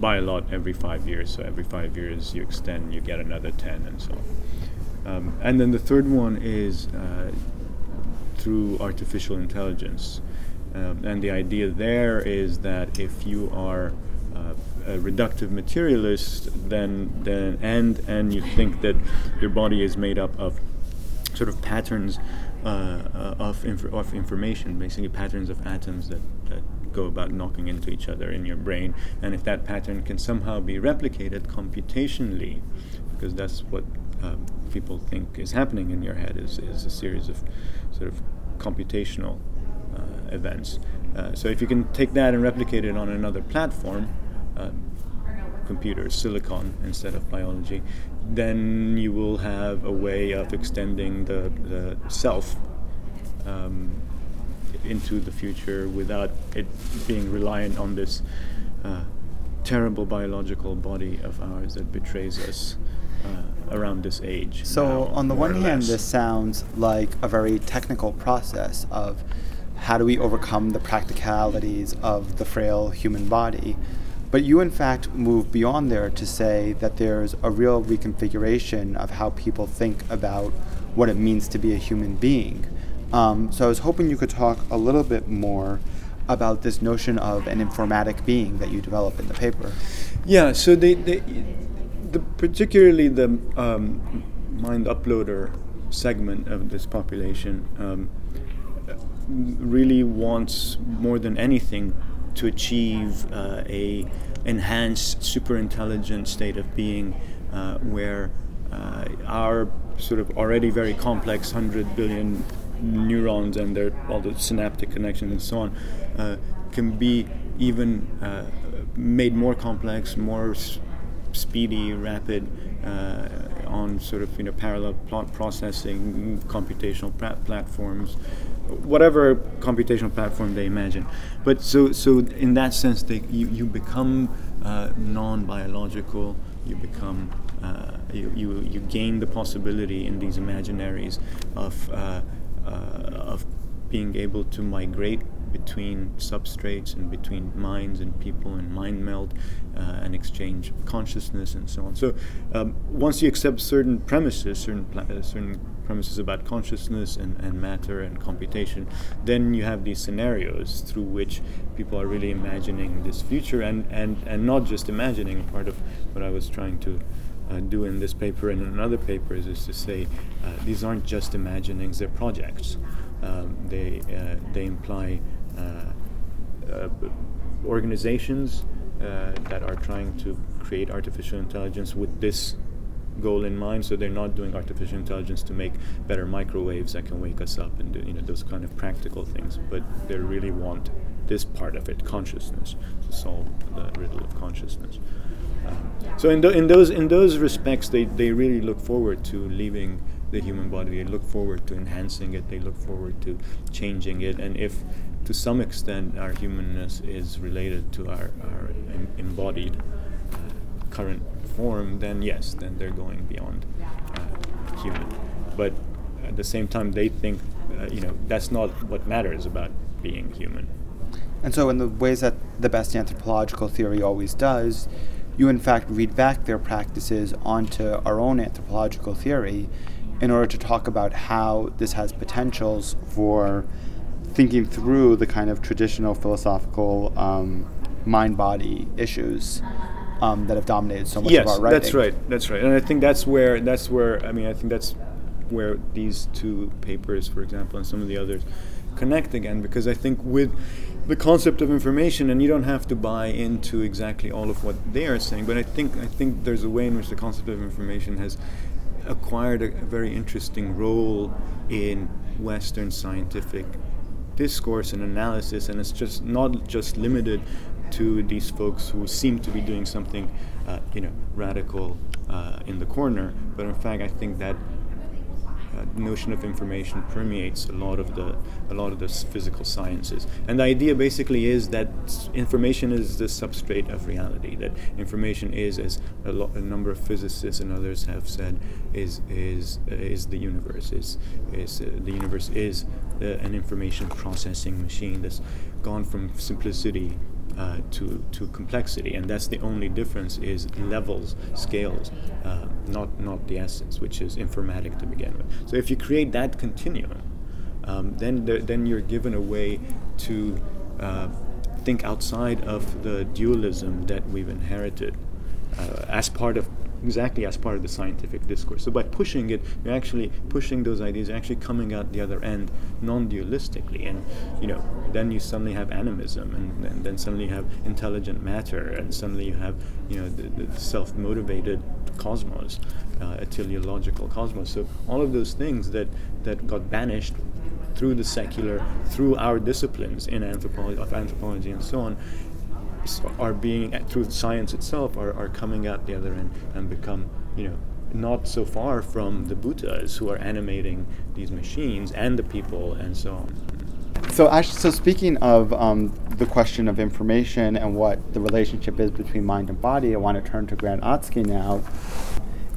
[0.00, 3.50] by a lot every five years so every five years you extend you get another
[3.52, 7.30] 10 and so on um, and then the third one is uh,
[8.36, 10.20] through artificial intelligence
[10.74, 13.92] um, and the idea there is that if you are
[14.88, 18.96] a reductive materialist then then and and you think that
[19.40, 20.60] your body is made up of
[21.34, 22.18] sort of patterns
[22.64, 27.90] uh, of, inf- of information, basically patterns of atoms that, that go about knocking into
[27.90, 28.94] each other in your brain.
[29.22, 32.60] And if that pattern can somehow be replicated computationally,
[33.12, 33.84] because that's what
[34.22, 34.34] uh,
[34.72, 37.42] people think is happening in your head, is, is a series of
[37.92, 38.20] sort of
[38.58, 39.38] computational
[39.96, 40.80] uh, events.
[41.16, 44.08] Uh, so if you can take that and replicate it on another platform,
[44.58, 44.70] uh,
[45.66, 47.82] computers, silicon instead of biology,
[48.24, 52.56] then you will have a way of extending the, the self
[53.46, 53.90] um,
[54.84, 56.66] into the future without it
[57.06, 58.22] being reliant on this
[58.84, 59.02] uh,
[59.64, 62.76] terrible biological body of ours that betrays us
[63.24, 64.64] uh, around this age.
[64.64, 69.22] So, now, on the one hand, this sounds like a very technical process of
[69.76, 73.76] how do we overcome the practicalities of the frail human body
[74.30, 79.10] but you, in fact, move beyond there to say that there's a real reconfiguration of
[79.10, 80.52] how people think about
[80.94, 82.66] what it means to be a human being.
[83.12, 85.80] Um, so I was hoping you could talk a little bit more
[86.28, 89.72] about this notion of an informatic being that you develop in the paper.
[90.26, 91.22] Yeah, so they, they
[92.12, 95.52] the, particularly the um, mind uploader
[95.90, 98.10] segment of this population um,
[99.28, 101.94] really wants more than anything
[102.38, 104.04] to achieve uh, a
[104.44, 107.14] enhanced super intelligent state of being
[107.52, 108.30] uh, where
[108.72, 112.44] uh, our sort of already very complex 100 billion
[112.80, 115.76] neurons and their all the synaptic connections and so on
[116.18, 116.36] uh,
[116.70, 117.26] can be
[117.58, 118.44] even uh,
[118.94, 120.78] made more complex more s-
[121.32, 122.46] speedy rapid
[122.84, 123.28] uh,
[123.66, 127.12] on sort of you know parallel plot processing computational
[127.44, 128.16] platforms
[128.68, 131.06] whatever computational platform they imagine.
[131.44, 134.28] But so so in that sense, they, you you become
[134.64, 136.36] uh, non-biological.
[136.66, 137.30] You become
[137.62, 141.18] uh, you, you you gain the possibility in these imaginaries
[141.56, 142.22] of uh,
[142.66, 143.46] uh of
[143.88, 149.34] being able to migrate between substrates and between minds and people and mind meld
[149.76, 151.96] uh, and exchange consciousness and so on.
[151.96, 152.14] So
[152.52, 158.02] um, once you accept certain premises, certain uh, certain premises about consciousness and, and matter
[158.02, 158.86] and computation,
[159.24, 161.40] then you have these scenarios through which
[161.76, 165.76] people are really imagining this future and, and, and not just imagining part of
[166.12, 167.00] what I was trying to
[167.50, 170.06] uh, do in this paper and in other papers is to say
[170.44, 172.76] uh, these aren't just imaginings; they're projects.
[173.22, 175.20] Um, they uh, they imply
[175.56, 175.84] uh,
[176.70, 176.88] uh,
[177.64, 178.66] organizations
[178.98, 182.56] that are trying to create artificial intelligence with this
[183.20, 183.84] goal in mind.
[183.84, 185.72] So they're not doing artificial intelligence to make
[186.06, 189.24] better microwaves that can wake us up and do you know those kind of practical
[189.24, 190.90] things, but they really want
[191.26, 192.74] this part of it, consciousness,
[193.06, 194.98] to solve the riddle of consciousness.
[195.66, 199.48] Um, so in, th- in those in those respects, they, they really look forward to
[199.48, 200.00] leaving
[200.30, 201.02] the human body.
[201.02, 202.48] They look forward to enhancing it.
[202.48, 203.38] They look forward to
[203.72, 204.38] changing it.
[204.38, 204.74] And if,
[205.24, 210.36] to some extent, our humanness is related to our, our em- embodied uh,
[210.90, 211.22] current
[211.58, 213.66] form, then yes, then they're going beyond
[214.14, 215.06] uh, human.
[215.56, 215.74] But
[216.24, 217.40] at the same time, they think,
[217.76, 220.68] uh, you know, that's not what matters about being human.
[221.42, 224.88] And so, in the ways that the best anthropological theory always does,
[225.36, 229.68] you in fact read back their practices onto our own anthropological theory
[230.20, 233.64] in order to talk about how this has potentials for
[234.34, 237.68] thinking through the kind of traditional philosophical um,
[238.04, 239.62] mind body issues
[240.20, 241.80] um, that have dominated so much yes, of our writing.
[241.80, 242.28] that's right.
[242.28, 242.62] That's right.
[242.62, 244.94] And I think that's where that's where I mean I think that's
[245.50, 248.42] where these two papers, for example, and some of the others
[248.96, 250.52] connect again because I think with
[251.06, 254.76] the concept of information, and you don't have to buy into exactly all of what
[254.92, 257.48] they are saying, but I think I think there's a way in which the concept
[257.48, 258.36] of information has
[259.06, 261.32] acquired a, a very interesting role
[261.70, 262.06] in
[262.38, 263.64] Western scientific
[264.36, 267.40] discourse and analysis, and it's just not just limited
[267.92, 270.30] to these folks who seem to be doing something,
[270.66, 271.96] uh, you know, radical
[272.28, 273.34] uh, in the corner.
[273.56, 274.56] But in fact, I think that
[275.78, 278.36] uh, notion of information permeates a lot of the
[278.70, 280.26] a lot of the physical sciences.
[280.48, 281.88] And the idea basically is that
[282.34, 284.56] information is the substrate of reality.
[284.56, 288.58] That information is, as a, lo- a number of physicists and others have said,
[288.92, 290.92] is is uh, is the universe.
[290.92, 291.18] Is
[291.52, 292.84] is uh, the universe is
[293.20, 295.40] uh, an information processing machine that's
[295.82, 297.18] gone from simplicity
[297.58, 302.12] uh, to to complexity, and that's the only difference is levels, scales,
[302.44, 305.68] uh, not not the essence, which is informatic to begin with.
[305.68, 307.20] So if you create that continuum,
[307.84, 309.80] um, then there, then you're given a way
[310.18, 310.56] to
[311.00, 311.28] uh,
[311.84, 315.16] think outside of the dualism that we've inherited
[315.78, 316.68] uh, as part of
[317.02, 318.82] exactly as part of the scientific discourse.
[318.84, 322.70] So by pushing it, you're actually pushing those ideas, actually coming out the other end
[323.00, 324.24] non-dualistically, and
[324.60, 324.82] you know,
[325.12, 329.46] then you suddenly have animism, and, and then suddenly you have intelligent matter, and suddenly
[329.46, 329.74] you have
[330.08, 331.82] you know the, the self-motivated
[332.16, 332.80] cosmos,
[333.20, 334.70] uh, a teleological cosmos.
[334.70, 336.08] So all of those things that
[336.42, 337.34] that got banished
[337.94, 342.16] through the secular, through our disciplines in anthropology, of anthropology and so on,
[343.38, 347.68] are being through science itself are, are coming out the other end and become you
[347.68, 347.78] know
[348.12, 353.16] not so far from the Bhutas who are animating these machines and the people and
[353.16, 353.54] so on.
[354.30, 359.10] So, actually, so speaking of um, the question of information and what the relationship is
[359.10, 361.82] between mind and body, I want to turn to Grant Otsuki now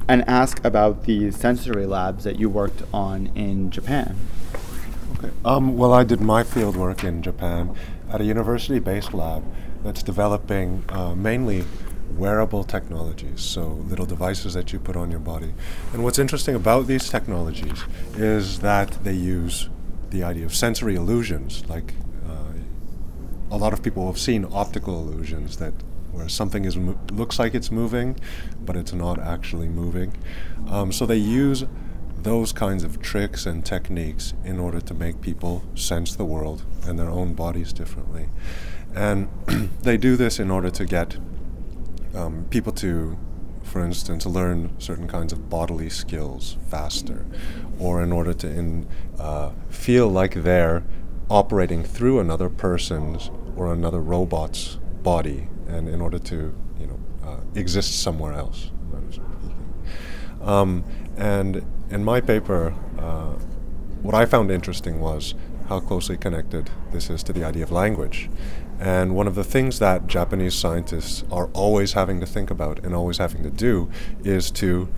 [0.08, 4.16] and ask about the sensory labs that you worked on in Japan.
[5.18, 5.30] Okay.
[5.44, 7.76] Um, well, I did my field work in Japan
[8.10, 9.44] at a university-based lab
[9.82, 11.64] that's developing uh, mainly
[12.16, 15.52] wearable technologies, so little devices that you put on your body.
[15.92, 17.82] And what's interesting about these technologies
[18.14, 19.68] is that they use
[20.10, 21.94] the idea of sensory illusions, like
[22.28, 22.52] uh,
[23.50, 25.72] a lot of people have seen optical illusions that
[26.12, 28.18] where something is mo- looks like it's moving,
[28.64, 30.14] but it's not actually moving.
[30.68, 31.64] Um, so they use
[32.22, 36.98] those kinds of tricks and techniques in order to make people sense the world and
[36.98, 38.28] their own bodies differently.
[38.94, 39.28] And
[39.82, 41.16] they do this in order to get
[42.14, 43.16] um, people to,
[43.62, 47.24] for instance, learn certain kinds of bodily skills faster,
[47.78, 48.86] or in order to in,
[49.18, 50.84] uh, feel like they're
[51.30, 57.40] operating through another person's or another robot's body, and in order to, you know, uh,
[57.54, 58.70] exist somewhere else.
[60.42, 60.84] Um,
[61.16, 63.34] and in my paper, uh,
[64.02, 65.34] what I found interesting was
[65.68, 68.28] how closely connected this is to the idea of language.
[68.82, 72.96] And one of the things that Japanese scientists are always having to think about and
[72.96, 73.88] always having to do
[74.24, 74.88] is to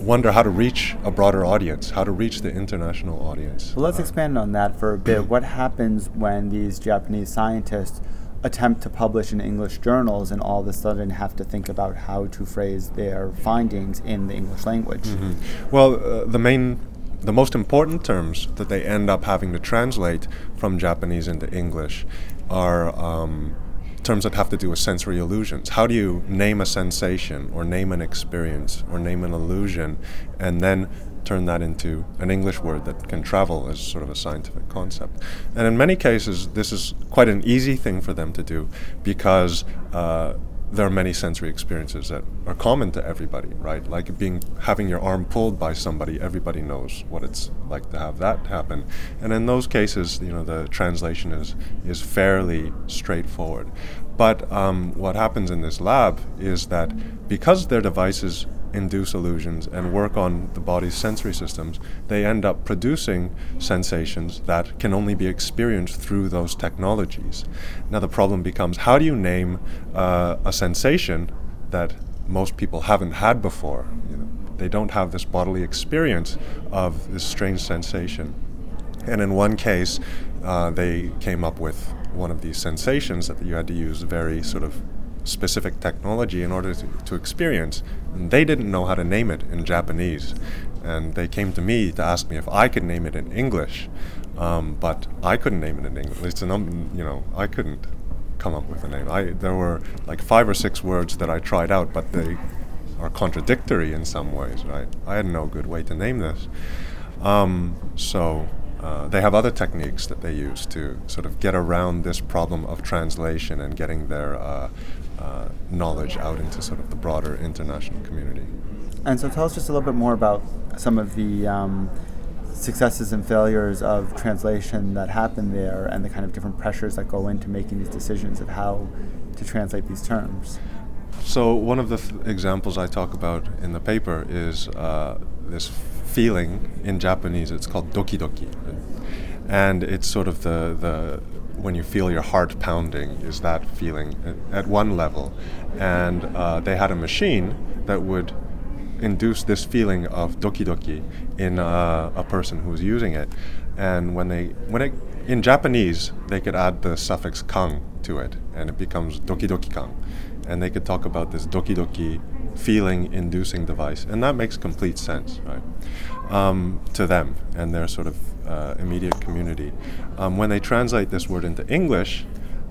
[0.00, 3.72] wonder how to reach a broader audience, how to reach the international audience.
[3.76, 5.28] Well, let's expand on that for a bit.
[5.28, 8.00] what happens when these Japanese scientists
[8.42, 11.94] attempt to publish in English journals and all of a sudden have to think about
[11.94, 15.02] how to phrase their findings in the English language?
[15.02, 15.70] Mm-hmm.
[15.70, 16.80] Well, uh, the main
[17.20, 22.06] the most important terms that they end up having to translate from Japanese into English
[22.50, 23.54] are um,
[24.02, 25.70] terms that have to do with sensory illusions.
[25.70, 29.98] How do you name a sensation or name an experience or name an illusion
[30.38, 30.88] and then
[31.24, 35.22] turn that into an English word that can travel as sort of a scientific concept?
[35.54, 38.68] And in many cases, this is quite an easy thing for them to do
[39.02, 40.34] because uh,
[40.70, 43.88] there are many sensory experiences that are common to everybody, right?
[43.88, 48.18] Like being having your arm pulled by somebody, everybody knows what it's like to have
[48.18, 48.84] that happen.
[49.20, 51.54] And in those cases, you know, the translation is
[51.86, 53.70] is fairly straightforward.
[54.16, 59.92] But um, what happens in this lab is that because their devices induce illusions and
[59.92, 65.26] work on the body's sensory systems, they end up producing sensations that can only be
[65.26, 67.44] experienced through those technologies.
[67.90, 69.60] Now, the problem becomes how do you name
[69.94, 71.30] uh, a sensation
[71.70, 71.94] that
[72.26, 73.86] most people haven't had before?
[74.10, 76.36] You know, they don't have this bodily experience
[76.70, 78.34] of this strange sensation.
[79.06, 80.00] And in one case,
[80.44, 84.42] uh, they came up with one of these sensations that you had to use very
[84.42, 84.82] sort of
[85.28, 87.82] specific technology in order to, to experience.
[88.14, 90.34] And they didn't know how to name it in Japanese.
[90.82, 93.88] And they came to me to ask me if I could name it in English.
[94.36, 96.22] Um, but I couldn't name it in English.
[96.22, 97.86] It's an, um, you know, I couldn't
[98.38, 99.10] come up with a name.
[99.10, 102.38] I, there were like five or six words that I tried out, but they
[103.00, 104.88] are contradictory in some ways, right?
[105.06, 106.48] I had no good way to name this.
[107.20, 108.48] Um, so
[108.80, 112.64] uh, they have other techniques that they use to sort of get around this problem
[112.66, 114.70] of translation and getting their uh,
[115.18, 118.46] uh, knowledge out into sort of the broader international community.
[119.04, 120.42] And so tell us just a little bit more about
[120.76, 121.90] some of the um,
[122.52, 127.08] successes and failures of translation that happen there and the kind of different pressures that
[127.08, 128.88] go into making these decisions of how
[129.36, 130.58] to translate these terms.
[131.22, 135.70] So, one of the th- examples I talk about in the paper is uh, this
[136.08, 137.50] feeling in Japanese.
[137.50, 138.48] It's called doki doki.
[139.48, 141.22] And it's sort of the, the
[141.60, 144.14] when you feel your heart pounding is that feeling
[144.52, 145.32] at, one level.
[145.78, 147.54] And uh, they had a machine
[147.86, 148.32] that would
[149.00, 151.02] induce this feeling of doki doki
[151.38, 153.28] in uh, a person who was using it.
[153.76, 154.92] And when they when it
[155.26, 159.72] in Japanese they could add the suffix kan to it, and it becomes doki doki
[159.72, 159.94] kan,
[160.48, 162.20] and they could talk about this doki doki
[162.58, 165.62] feeling inducing device, and that makes complete sense, right,
[166.30, 169.72] um, to them and their sort of uh, immediate community.
[170.18, 172.26] Um, when they translate this word into English,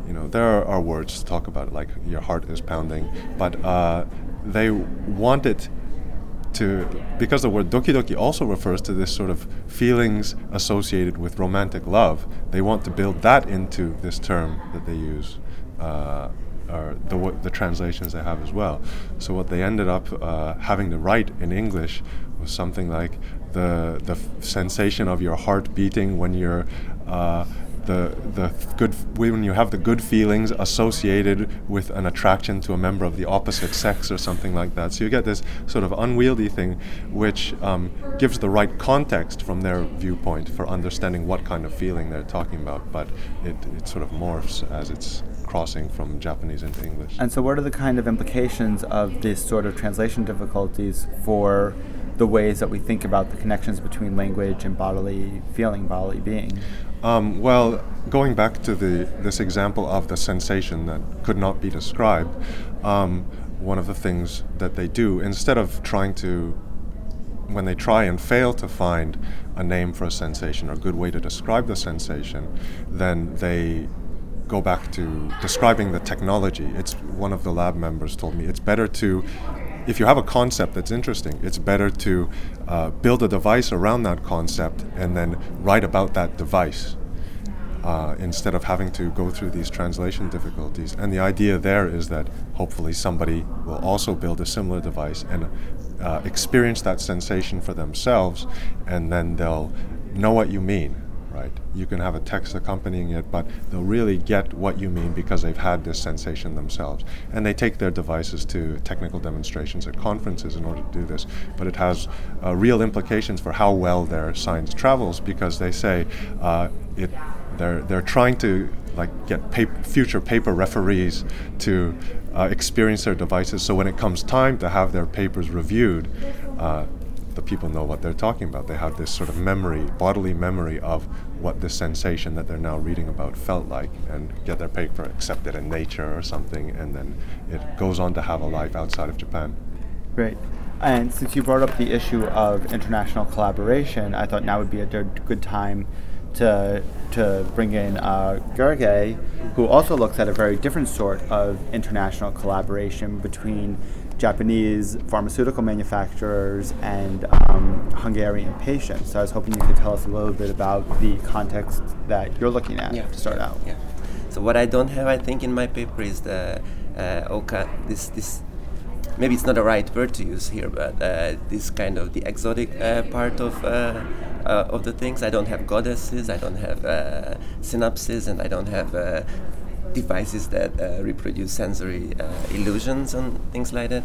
[0.06, 3.10] you know, there are, are words to talk about, it, like your heart is pounding,
[3.38, 4.06] but uh,
[4.46, 5.70] they want it
[6.54, 6.86] to,
[7.18, 11.86] because the word doki doki also refers to this sort of feelings associated with romantic
[11.88, 15.38] love, they want to build that into this term that they use.
[15.80, 16.30] Uh,
[16.70, 18.82] or the, the translations they have as well.
[19.20, 22.01] So what they ended up uh, having to write in English
[22.39, 23.13] was something like
[23.53, 26.65] the the sensation of your heart beating when you're
[27.07, 27.45] uh,
[27.88, 32.78] the the good when you have the good feelings associated with an attraction to a
[32.78, 34.93] member of the opposite sex or something like that.
[34.93, 39.61] So you get this sort of unwieldy thing, which um, gives the right context from
[39.61, 42.91] their viewpoint for understanding what kind of feeling they're talking about.
[42.91, 43.07] But
[43.43, 45.24] it, it sort of morphs as it's
[45.58, 47.16] crossing from Japanese into English.
[47.20, 51.74] And so, what are the kind of implications of this sort of translation difficulties for
[52.18, 56.60] the ways that we think about the connections between language and bodily feeling, bodily being?
[57.01, 61.72] Um, well, going back to the this example of the sensation that could not be
[61.72, 62.36] described,
[62.84, 63.24] um,
[63.60, 66.51] one of the things that they do instead of trying to,
[67.47, 69.18] when they try and fail to find
[69.55, 72.43] a name for a sensation or a good way to describe the sensation,
[72.91, 73.88] then they
[74.48, 76.66] go back to describing the technology.
[76.76, 79.24] It's one of the lab members told me it's better to,
[79.88, 82.30] if you have a concept that's interesting, it's better to
[82.68, 86.95] uh, build a device around that concept and then write about that device.
[87.84, 90.93] Uh, instead of having to go through these translation difficulties.
[91.00, 95.48] And the idea there is that hopefully somebody will also build a similar device and
[96.02, 98.45] uh, experience that sensation for themselves,
[98.88, 99.72] and then they'll
[100.14, 101.07] know what you mean
[101.38, 101.52] right?
[101.76, 105.42] You can have a text accompanying it, but they'll really get what you mean because
[105.44, 107.04] they've had this sensation themselves.
[107.32, 111.28] And they take their devices to technical demonstrations at conferences in order to do this.
[111.56, 112.08] But it has
[112.44, 116.08] uh, real implications for how well their science travels because they say
[116.42, 117.12] uh, it,
[117.58, 119.40] they're, they're trying to like get
[119.86, 121.24] future paper referees
[121.60, 121.96] to
[122.34, 123.62] uh, experience their devices.
[123.62, 126.10] So when it comes time to have their papers reviewed,
[126.58, 126.88] uh,
[127.38, 128.68] the people know what they're talking about.
[128.68, 131.08] They have this sort of memory, bodily memory of
[131.40, 135.56] what this sensation that they're now reading about felt like and get their paper accepted
[135.56, 137.18] in Nature or something, and then
[137.52, 139.56] it goes on to have a life outside of Japan.
[140.16, 140.38] Great.
[140.82, 144.82] And since you brought up the issue of international collaboration, I thought now would be
[144.82, 145.88] a good time
[146.36, 149.18] to to bring in uh, Gergely,
[149.56, 153.78] who also looks at a very different sort of international collaboration between
[154.18, 159.11] Japanese pharmaceutical manufacturers and um, Hungarian patients.
[159.11, 162.39] So I was hoping you could tell us a little bit about the context that
[162.39, 163.59] you're looking at to start out.
[163.65, 163.76] Yeah.
[164.30, 166.61] So what I don't have, I think, in my paper is the
[166.97, 168.41] uh, Oka, this this
[169.18, 172.24] maybe it's not the right word to use here, but uh, this kind of the
[172.26, 174.01] exotic uh, part of uh,
[174.45, 175.24] uh, of the things.
[175.24, 179.24] I don't have goddesses, I don't have uh, synapses, and I don't have uh,
[179.94, 184.04] devices that uh, reproduce sensory uh, illusions and things like that.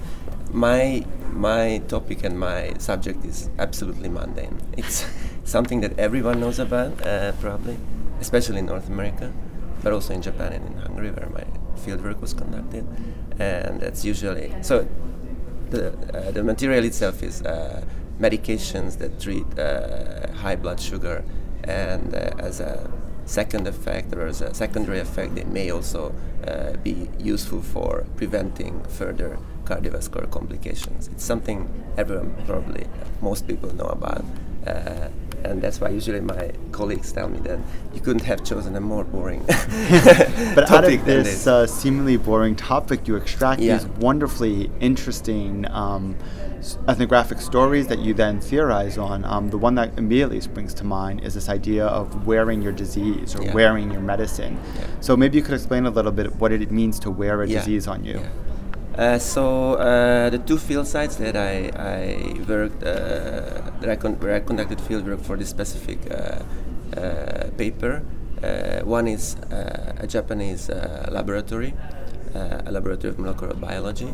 [0.50, 4.60] My my topic and my subject is absolutely mundane.
[4.76, 5.06] It's
[5.44, 7.76] something that everyone knows about, uh, probably,
[8.20, 9.32] especially in North America,
[9.82, 11.44] but also in Japan and in Hungary, where my
[11.80, 12.86] fieldwork was conducted.
[13.38, 14.88] And that's usually so.
[15.70, 17.82] The uh, the material itself is uh,
[18.20, 21.24] medications that treat uh, high blood sugar,
[21.64, 22.90] and as a
[23.26, 26.14] second effect or as a secondary effect, they may also
[26.46, 31.08] uh, be useful for preventing further cardiovascular complications.
[31.08, 32.86] It's something everyone probably,
[33.20, 34.24] most people know about.
[34.66, 35.08] Uh,
[35.44, 37.58] and that's why usually my colleagues tell me that
[37.94, 39.42] you couldn't have chosen a more boring
[40.54, 41.46] but out of this this.
[41.48, 43.78] uh, seemingly boring topic, you extract Yeah.
[43.78, 46.14] these wonderfully interesting um,
[46.88, 49.24] ethnographic stories that you then theorize on.
[49.24, 53.34] Um, the one that immediately springs to mind is this idea of wearing your disease
[53.36, 53.54] or Yeah.
[53.54, 54.58] wearing your medicine.
[54.76, 54.84] Yeah.
[55.00, 57.58] So maybe you could explain a little bit what it means to wear a Yeah,
[57.58, 58.20] disease on you.
[58.96, 64.20] Uh, so uh, the two field sites that I, I worked, uh, that I con-
[64.20, 66.42] where I conducted field work for this specific uh,
[67.00, 68.02] uh, paper,
[68.42, 71.72] uh, one is uh, a Japanese uh, laboratory,
[72.34, 74.12] uh, a laboratory of molecular biology,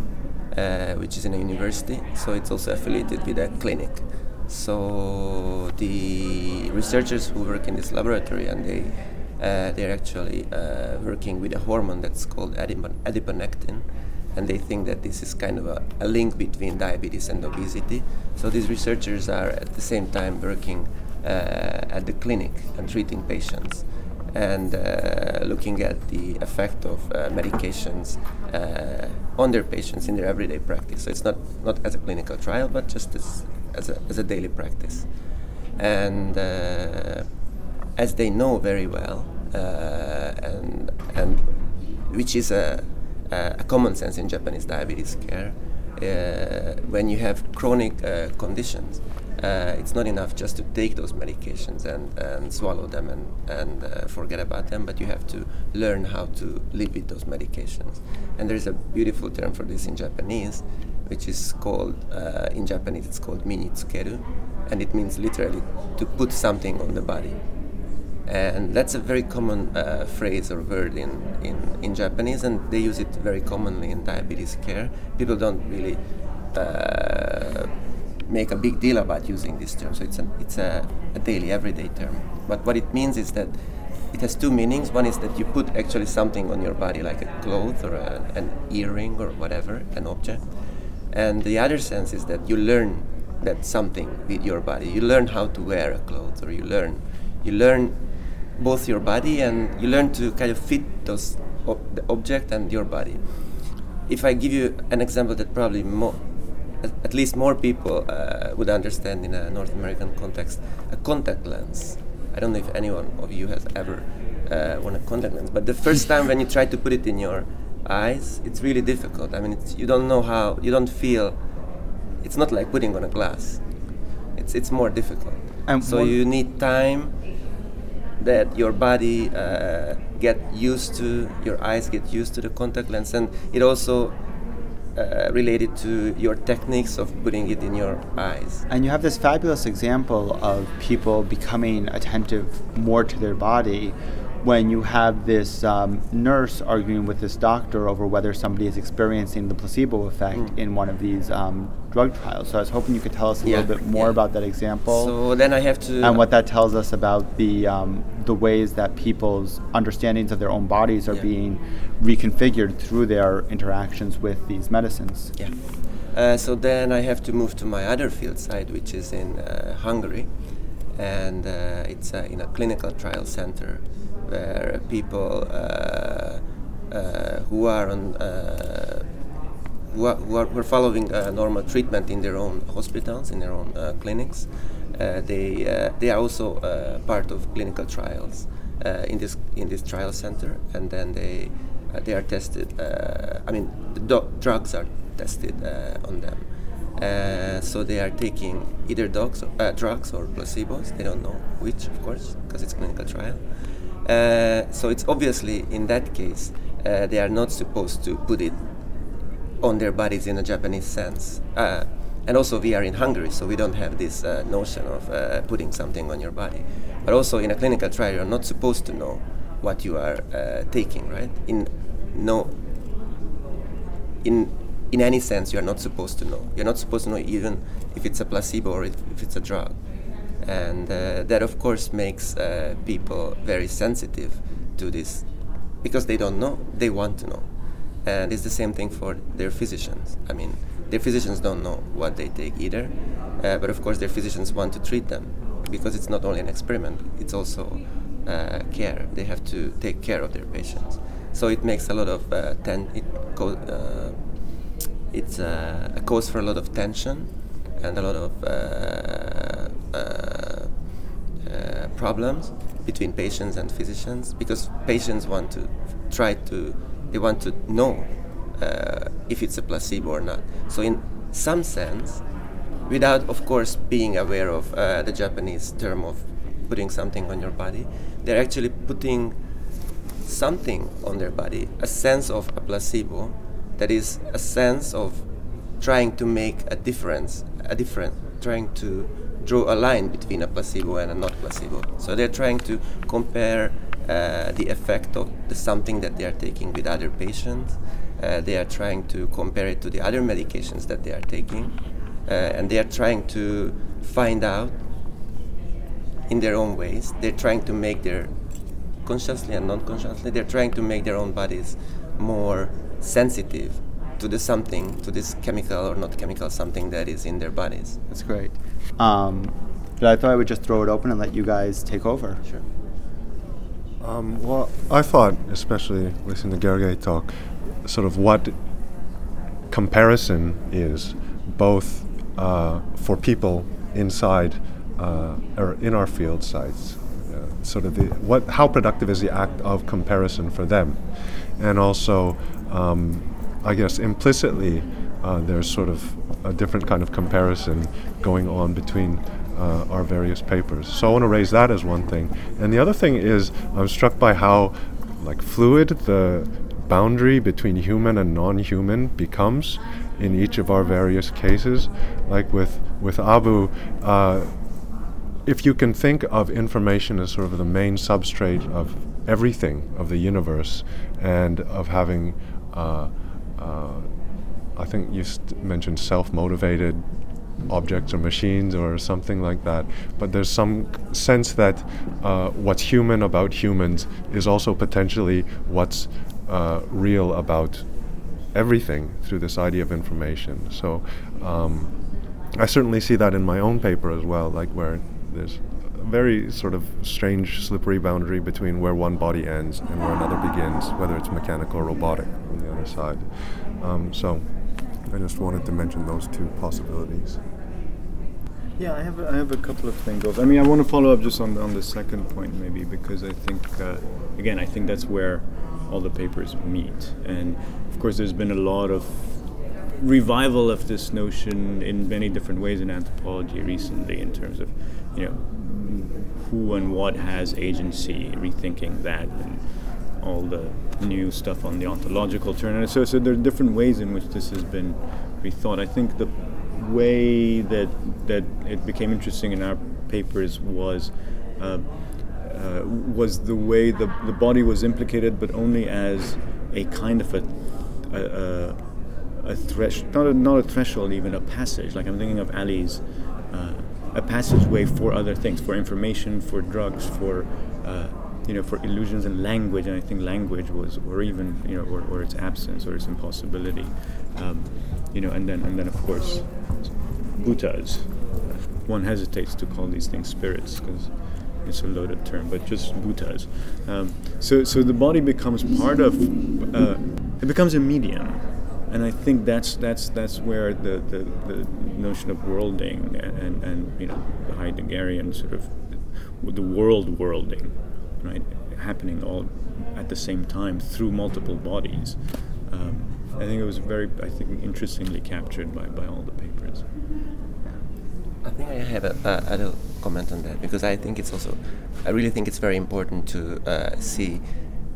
[0.59, 1.99] uh, which is in a university.
[2.15, 3.95] So it's also affiliated with a clinic.
[4.49, 8.81] So the researchers who work in this laboratory and they
[9.41, 13.83] uh, they're actually uh, working with a hormone that's called adipon- adiponectin,
[14.35, 18.03] and they think that this is kind of a, a link between diabetes and obesity.
[18.35, 20.89] So these researchers are at the same time working
[21.25, 23.85] uh, at the clinic and treating patients
[24.35, 28.19] and uh, looking at the effect of uh, medications
[28.55, 29.09] uh,
[29.39, 31.05] on their patients in their everyday practice.
[31.05, 34.23] So it's not, not as a clinical trial, but just as, as, a, as a
[34.23, 35.07] daily practice.
[35.79, 37.25] And uh,
[37.97, 41.41] as they know very well, uh, and, and
[42.11, 42.85] which is a,
[43.31, 45.53] a common sense in Japanese diabetes care,
[46.03, 47.99] uh, when you have chronic
[48.39, 49.01] conditions,
[49.43, 53.85] uh, it's not enough just to take those medications and, and swallow them and, and
[53.85, 58.01] uh, forget about them, but you have to learn how to live with those medications.
[58.39, 60.63] And there's a beautiful term for this in Japanese,
[61.07, 64.21] which is called, uh, in Japanese, it's called minitsukeru,
[64.71, 65.63] and it means literally
[65.99, 67.35] to put something on the body.
[68.27, 71.11] And that's a very common uh, phrase or word in,
[71.43, 74.91] in, in Japanese, and they use it very commonly in diabetes care.
[75.17, 75.97] People don't really
[76.55, 77.67] uh,
[78.29, 81.51] make a big deal about using this term, so it's, a, it's a, a daily,
[81.51, 82.21] everyday term.
[82.47, 83.49] But what it means is that
[84.13, 84.91] it has two meanings.
[84.91, 88.31] One is that you put actually something on your body, like a cloth or a,
[88.35, 90.43] an earring or whatever, an object.
[91.13, 93.03] And the other sense is that you learn
[93.43, 94.89] that something with your body.
[94.89, 97.01] You learn how to wear a cloth, or you learn,
[97.45, 97.97] you learn
[98.59, 102.73] both your body and you learn to kind of fit those ob- the object and
[102.73, 103.17] your body.
[104.09, 106.15] If I give you an example that probably more,
[106.83, 110.61] at, at least more people uh, would understand in a North American context,
[110.93, 111.99] a contact lens.
[112.35, 114.03] I don't know if anyone of you has ever
[114.51, 117.07] uh, worn a contact lens, but the first time when you try to put it
[117.07, 117.45] in your
[117.87, 119.35] eyes, it's really difficult.
[119.35, 121.37] I mean, it's, you don't know how, you don't feel.
[122.25, 123.61] It's not like putting on a glass.
[124.37, 125.35] It's it's more difficult.
[125.67, 127.13] And so you need time
[128.23, 133.15] that your body uh, get used to, your eyes get used to the contact lens,
[133.15, 134.13] and it also
[134.99, 138.67] uh, related to your techniques of putting it in your eyes.
[138.71, 143.93] And you have this fabulous example of people becoming attentive more to their body
[144.45, 149.49] when you have this um, nurse arguing with this doctor over whether somebody is experiencing
[149.49, 150.59] the placebo effect Mm.
[150.59, 152.49] in one of these um, drug trials.
[152.51, 154.17] So I was hoping you could tell us a Yeah, little bit more yeah.
[154.17, 155.93] about that example So then I have to.
[156.07, 157.91] and what that tells us about the um,
[158.31, 161.31] the ways that people's understandings of their own bodies are Yeah.
[161.33, 161.53] being
[162.11, 165.19] reconfigured through their interactions with these medicines.
[165.43, 165.49] Yeah.
[166.21, 169.29] Uh, so then I have to move to my other field site, which is in
[169.39, 170.25] uh, Hungary,
[170.99, 173.73] and uh, it's uh, in a clinical trial center
[174.31, 176.39] where people uh,
[176.99, 179.03] uh, who are on uh,
[179.99, 183.41] who are, who are who are following uh, normal treatment in their own hospitals, in
[183.41, 184.47] their own uh, clinics.
[184.95, 188.47] Uh, they uh, they are also uh, part of clinical trials,
[188.85, 191.51] uh, in this in this trial center, and then they
[191.95, 192.81] uh, they are tested.
[192.81, 194.87] Uh, I mean, the drugs are
[195.17, 196.39] tested uh, on them.
[197.03, 198.57] Uh, so they are taking
[198.89, 200.97] either dogs, uh, drugs or placebos.
[200.97, 203.39] They don't know which, of course, because it's clinical trial.
[204.73, 206.53] so it's obviously in that case
[206.85, 208.55] they are not supposed to put it
[209.63, 211.41] on their bodies in a Japanese sense.
[211.57, 216.11] and also we are in Hungary, so we don't have this notion of putting something
[216.11, 216.65] on your body.
[217.05, 219.21] But also in a clinical trial, you're not supposed to know
[219.61, 221.31] what you are uh, taking, right?
[221.47, 221.67] In
[222.15, 222.51] no,
[224.25, 224.51] in
[224.93, 226.51] in any sense, you are not supposed to know.
[226.57, 227.63] You're not supposed to know even
[227.95, 229.75] if it's a placebo or if, if it's a drug,
[230.47, 234.33] and uh, that of course makes uh, people very sensitive
[234.79, 235.25] to this
[235.83, 236.59] because they don't know.
[236.77, 237.43] They want to know,
[238.09, 240.17] and it's the same thing for their physicians.
[240.31, 240.57] I mean,
[240.91, 242.85] their physicians don't know what they take either,
[243.45, 245.25] uh, but of course their physicians want to treat them
[245.71, 247.63] because it's not only an experiment, it's also
[248.27, 249.07] uh, care.
[249.15, 250.99] They have to take care of their patients.
[251.33, 252.91] So it makes a lot of uh, ten.
[252.95, 253.05] It
[253.35, 254.13] co- uh,
[255.13, 257.29] it's uh, a cause for a lot of tension
[257.83, 262.53] and a lot of uh, uh, problems
[262.87, 265.69] between patients and physicians because patients want to
[266.11, 266.75] try to
[267.11, 268.05] they want to know
[269.29, 270.41] if it's a placebo or not.
[270.69, 271.03] So in
[271.33, 272.23] some sense,
[272.89, 276.25] without, of course, being aware of uh, the Japanese term of
[276.69, 277.87] putting something on your body.
[278.25, 279.35] They're actually putting
[280.23, 283.33] something on their body, a sense of a placebo,
[283.79, 285.23] that is a sense of
[285.81, 289.09] trying to make a difference, a difference, trying to
[289.45, 291.83] draw a line between a placebo and a not placebo.
[291.99, 293.73] So they're trying to compare
[294.09, 297.77] uh, the effect of the something that they are taking with other patients.
[298.23, 301.71] Uh, they are trying to compare it to the other medications that they are taking
[302.29, 304.71] uh, and they are trying to find out
[306.31, 307.13] in their own ways.
[307.21, 308.29] They're trying to make their
[309.07, 310.31] consciously and non-consciously.
[310.31, 311.77] They're trying to make their own bodies
[312.19, 312.69] more
[313.01, 313.73] sensitive
[314.19, 317.99] to the something, to this chemical or not chemical something that is in their bodies.
[318.09, 318.51] That's great.
[318.99, 319.51] Um,
[320.01, 322.37] but I thought I would just throw it open and let you guys take over.
[322.49, 322.63] Sure.
[324.09, 327.31] Um, well, I thought, especially listening to Gergely talk,
[327.85, 328.49] sort of what
[329.71, 331.15] comparison is,
[331.47, 332.07] both
[332.39, 334.55] uh, for people inside
[334.99, 336.97] uh, or in our field sites.
[337.35, 340.97] Uh, sort of the what how productive is the act of comparison for them,
[341.61, 342.35] and also
[342.71, 343.23] um,
[343.63, 344.83] I guess implicitly
[345.23, 346.03] uh, there's sort of
[346.47, 347.87] a different kind of comparison
[348.23, 349.21] going on between
[349.59, 350.89] uh, our various papers.
[350.89, 352.35] So I want to raise that as one thing.
[352.61, 354.73] And the other thing is I'm struck by how
[355.25, 356.49] like fluid the
[356.89, 359.79] boundary between human and non-human becomes
[360.21, 361.89] in each of our various cases.
[362.29, 363.69] Like with with Abou,
[364.03, 364.47] uh,
[365.47, 368.95] if you can think of information as sort of the main substrate of
[369.29, 370.85] everything of the universe,
[371.21, 372.35] and of having,
[372.73, 373.09] uh,
[373.59, 374.01] uh,
[374.77, 375.25] I think you
[375.63, 377.03] mentioned self-motivated
[377.71, 379.85] objects or machines or something like that.
[380.19, 381.83] But there's some sense that
[382.23, 386.09] uh, what's human about humans is also potentially what's
[386.49, 387.83] uh, real about
[388.55, 390.71] everything through this idea of information.
[390.71, 391.03] So
[391.43, 391.95] um,
[392.59, 395.01] I certainly see that in my own paper as well, like where
[395.33, 395.59] there's
[395.95, 400.37] a very sort of strange, slippery boundary between where one body ends and where another
[400.49, 403.19] begins, whether it's mechanical or robotic on the other side.
[403.83, 404.41] Um, so
[405.15, 407.39] I just wanted to mention those two possibilities.
[408.79, 410.39] Yeah, I have a, I have a couple of things.
[410.39, 412.85] I mean, I want to follow up just on the, on the second point maybe
[412.85, 413.97] because I think uh,
[414.39, 415.43] again I think that's where
[415.91, 417.15] all the papers meet.
[417.25, 417.57] And
[417.91, 419.05] of course, there's been a lot of
[420.03, 424.71] revival of this notion in many different ways in anthropology recently, in terms of,
[425.17, 425.33] you know,
[426.51, 429.59] who and what has agency, rethinking that, and
[430.29, 430.71] all the
[431.01, 432.77] new stuff on the ontological turn.
[432.77, 434.95] And so, so there are different ways in which this has been
[435.43, 435.81] rethought.
[435.81, 436.29] I think the
[436.89, 437.89] way that
[438.27, 439.77] that it became interesting in our
[440.09, 441.11] papers was.
[441.61, 441.79] Uh,
[442.59, 446.37] uh, was the way the, the body was implicated, but only as
[446.75, 447.43] a kind of a,
[448.13, 448.75] a,
[449.49, 451.95] a, a not a, not a threshold, even a passage.
[451.95, 453.01] Like I'm thinking of Ali's,
[453.53, 453.75] uh,
[454.15, 457.47] a passageway for other things, for information, for drugs, for
[457.85, 458.09] uh,
[458.49, 459.87] you know, for illusions and language.
[459.87, 463.07] And I think language was, or even you know, or, or its absence or its
[463.07, 463.87] impossibility.
[464.37, 464.65] Um,
[465.15, 466.43] you know, and then and then of course,
[467.41, 467.99] Bhutas.
[468.89, 471.11] One hesitates to call these things spirits because
[471.67, 473.47] it's a loaded term, but just bhutas.
[473.87, 476.15] Um, so, so the body becomes part of,
[476.75, 476.97] uh,
[477.43, 478.41] it becomes a medium.
[478.91, 481.67] And I think that's that's that's where the, the, the
[481.99, 485.69] notion of worlding and, and, and, you know the Heideggerian sort of
[486.43, 487.71] the world worlding,
[488.23, 488.43] right,
[488.79, 489.49] happening all
[489.97, 492.17] at the same time through multiple bodies.
[492.73, 493.03] Um,
[493.37, 496.85] I think it was very, I think, interestingly captured by, by all the papers.
[498.45, 501.33] I think I have a, a, a little comment on that because I think it's
[501.33, 501.57] also,
[502.05, 504.41] I really think it's very important to uh, see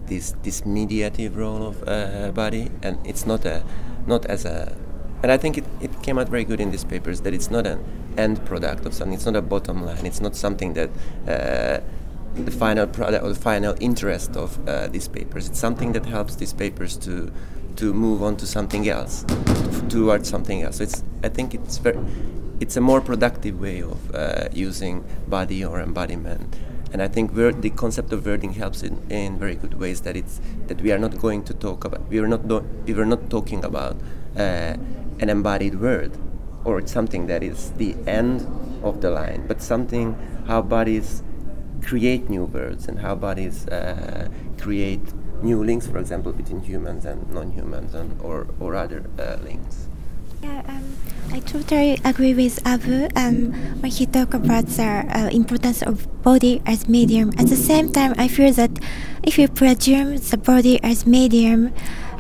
[0.07, 3.63] this this mediative role of uh, body, and it's not a
[4.07, 4.77] not as a,
[5.23, 7.67] and I think it, it came out very good in these papers that it's not
[7.67, 7.85] an
[8.17, 9.15] end product of something.
[9.15, 10.07] It's not a bottom line.
[10.07, 10.91] It's not something that.
[11.29, 11.81] Uh,
[12.35, 15.49] the final product or the final interest of uh, these papers.
[15.49, 17.33] It's something that helps these papers to
[17.77, 19.25] to move on to something else,
[19.89, 20.77] towards something else.
[20.77, 21.99] So it's I think it's very
[22.61, 26.57] it's a more productive way of uh, using body or embodiment.
[26.93, 30.03] And I think the concept of worlding helps in, in very good ways.
[30.03, 32.43] That it's that we are not going to talk about we are not
[32.87, 33.97] we are not talking about
[34.37, 34.77] uh,
[35.21, 36.13] an embodied word
[36.65, 38.47] or something that is the end
[38.83, 40.17] of the line, but something
[40.47, 41.23] how bodies
[41.83, 44.29] create new words and how bodies uh,
[44.59, 45.03] create
[45.43, 49.89] new links, for example, between humans and non-humans and, or, or other uh, links.
[50.43, 50.97] Yeah, um,
[51.31, 56.61] I totally agree with Abou um, when he talked about the uh, importance of body
[56.67, 57.31] as medium.
[57.39, 58.71] At the same time, I feel that
[59.23, 61.73] if you presume the body as medium,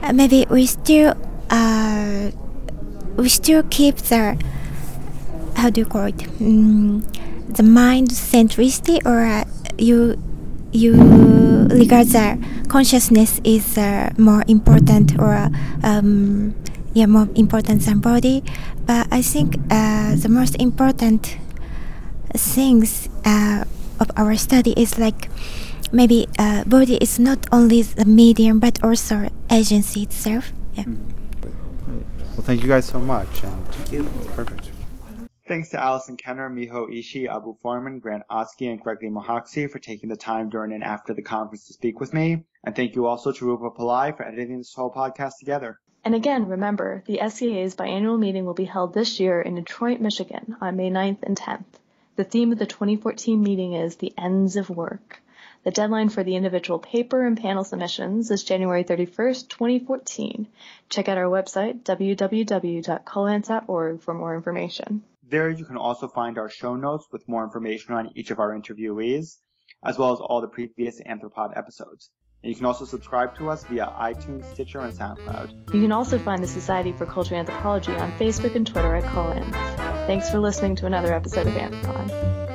[0.02, 1.16] uh, maybe we still
[1.50, 2.30] uh,
[3.16, 4.38] we still keep the
[5.56, 6.16] how do you call it?
[6.16, 7.04] Mm,
[7.54, 9.44] the mind centricity or uh,
[9.82, 10.16] you
[10.72, 10.94] you
[11.68, 15.50] regard that consciousness is uh, more important or
[15.82, 16.54] um,
[16.94, 18.42] yeah more important than body.
[18.86, 21.36] But i think uh, the most important
[22.34, 23.64] things uh,
[24.00, 25.28] of our study is like
[25.92, 30.52] maybe uh, body is not only the medium but also agency itself.
[30.74, 30.84] Yeah.
[32.34, 34.08] Well thank you guys so much and thank you.
[34.34, 34.71] perfect
[35.48, 40.08] Thanks to Alison Kenner, Miho Ishii, Abou Farman, Grant Otsuki, and Gergely Mohácsi for taking
[40.08, 42.44] the time during and after the conference to speak with me.
[42.62, 45.80] And thank you also to Rupa Pillai for editing this whole podcast together.
[46.04, 50.56] And again, remember, the SCA's biannual meeting will be held this year in Detroit, Michigan
[50.60, 51.64] on May 9th and 10th.
[52.14, 55.22] The theme of the 2014 meeting is The Ends of Work.
[55.64, 60.46] The deadline for the individual paper and panel submissions is January 31st, 2014.
[60.88, 65.02] Check out our website, www.culanth.org for more information.
[65.32, 68.50] There you can also find our show notes with more information on each of our
[68.50, 69.38] interviewees,
[69.82, 72.10] as well as all the previous Anthropod episodes.
[72.42, 75.72] And you can also subscribe to us via iTunes, Stitcher, and SoundCloud.
[75.72, 79.54] You can also find the Society for Cultural Anthropology on Facebook and Twitter at Culanth.
[80.06, 82.51] Thanks for listening to another episode of Anthropod.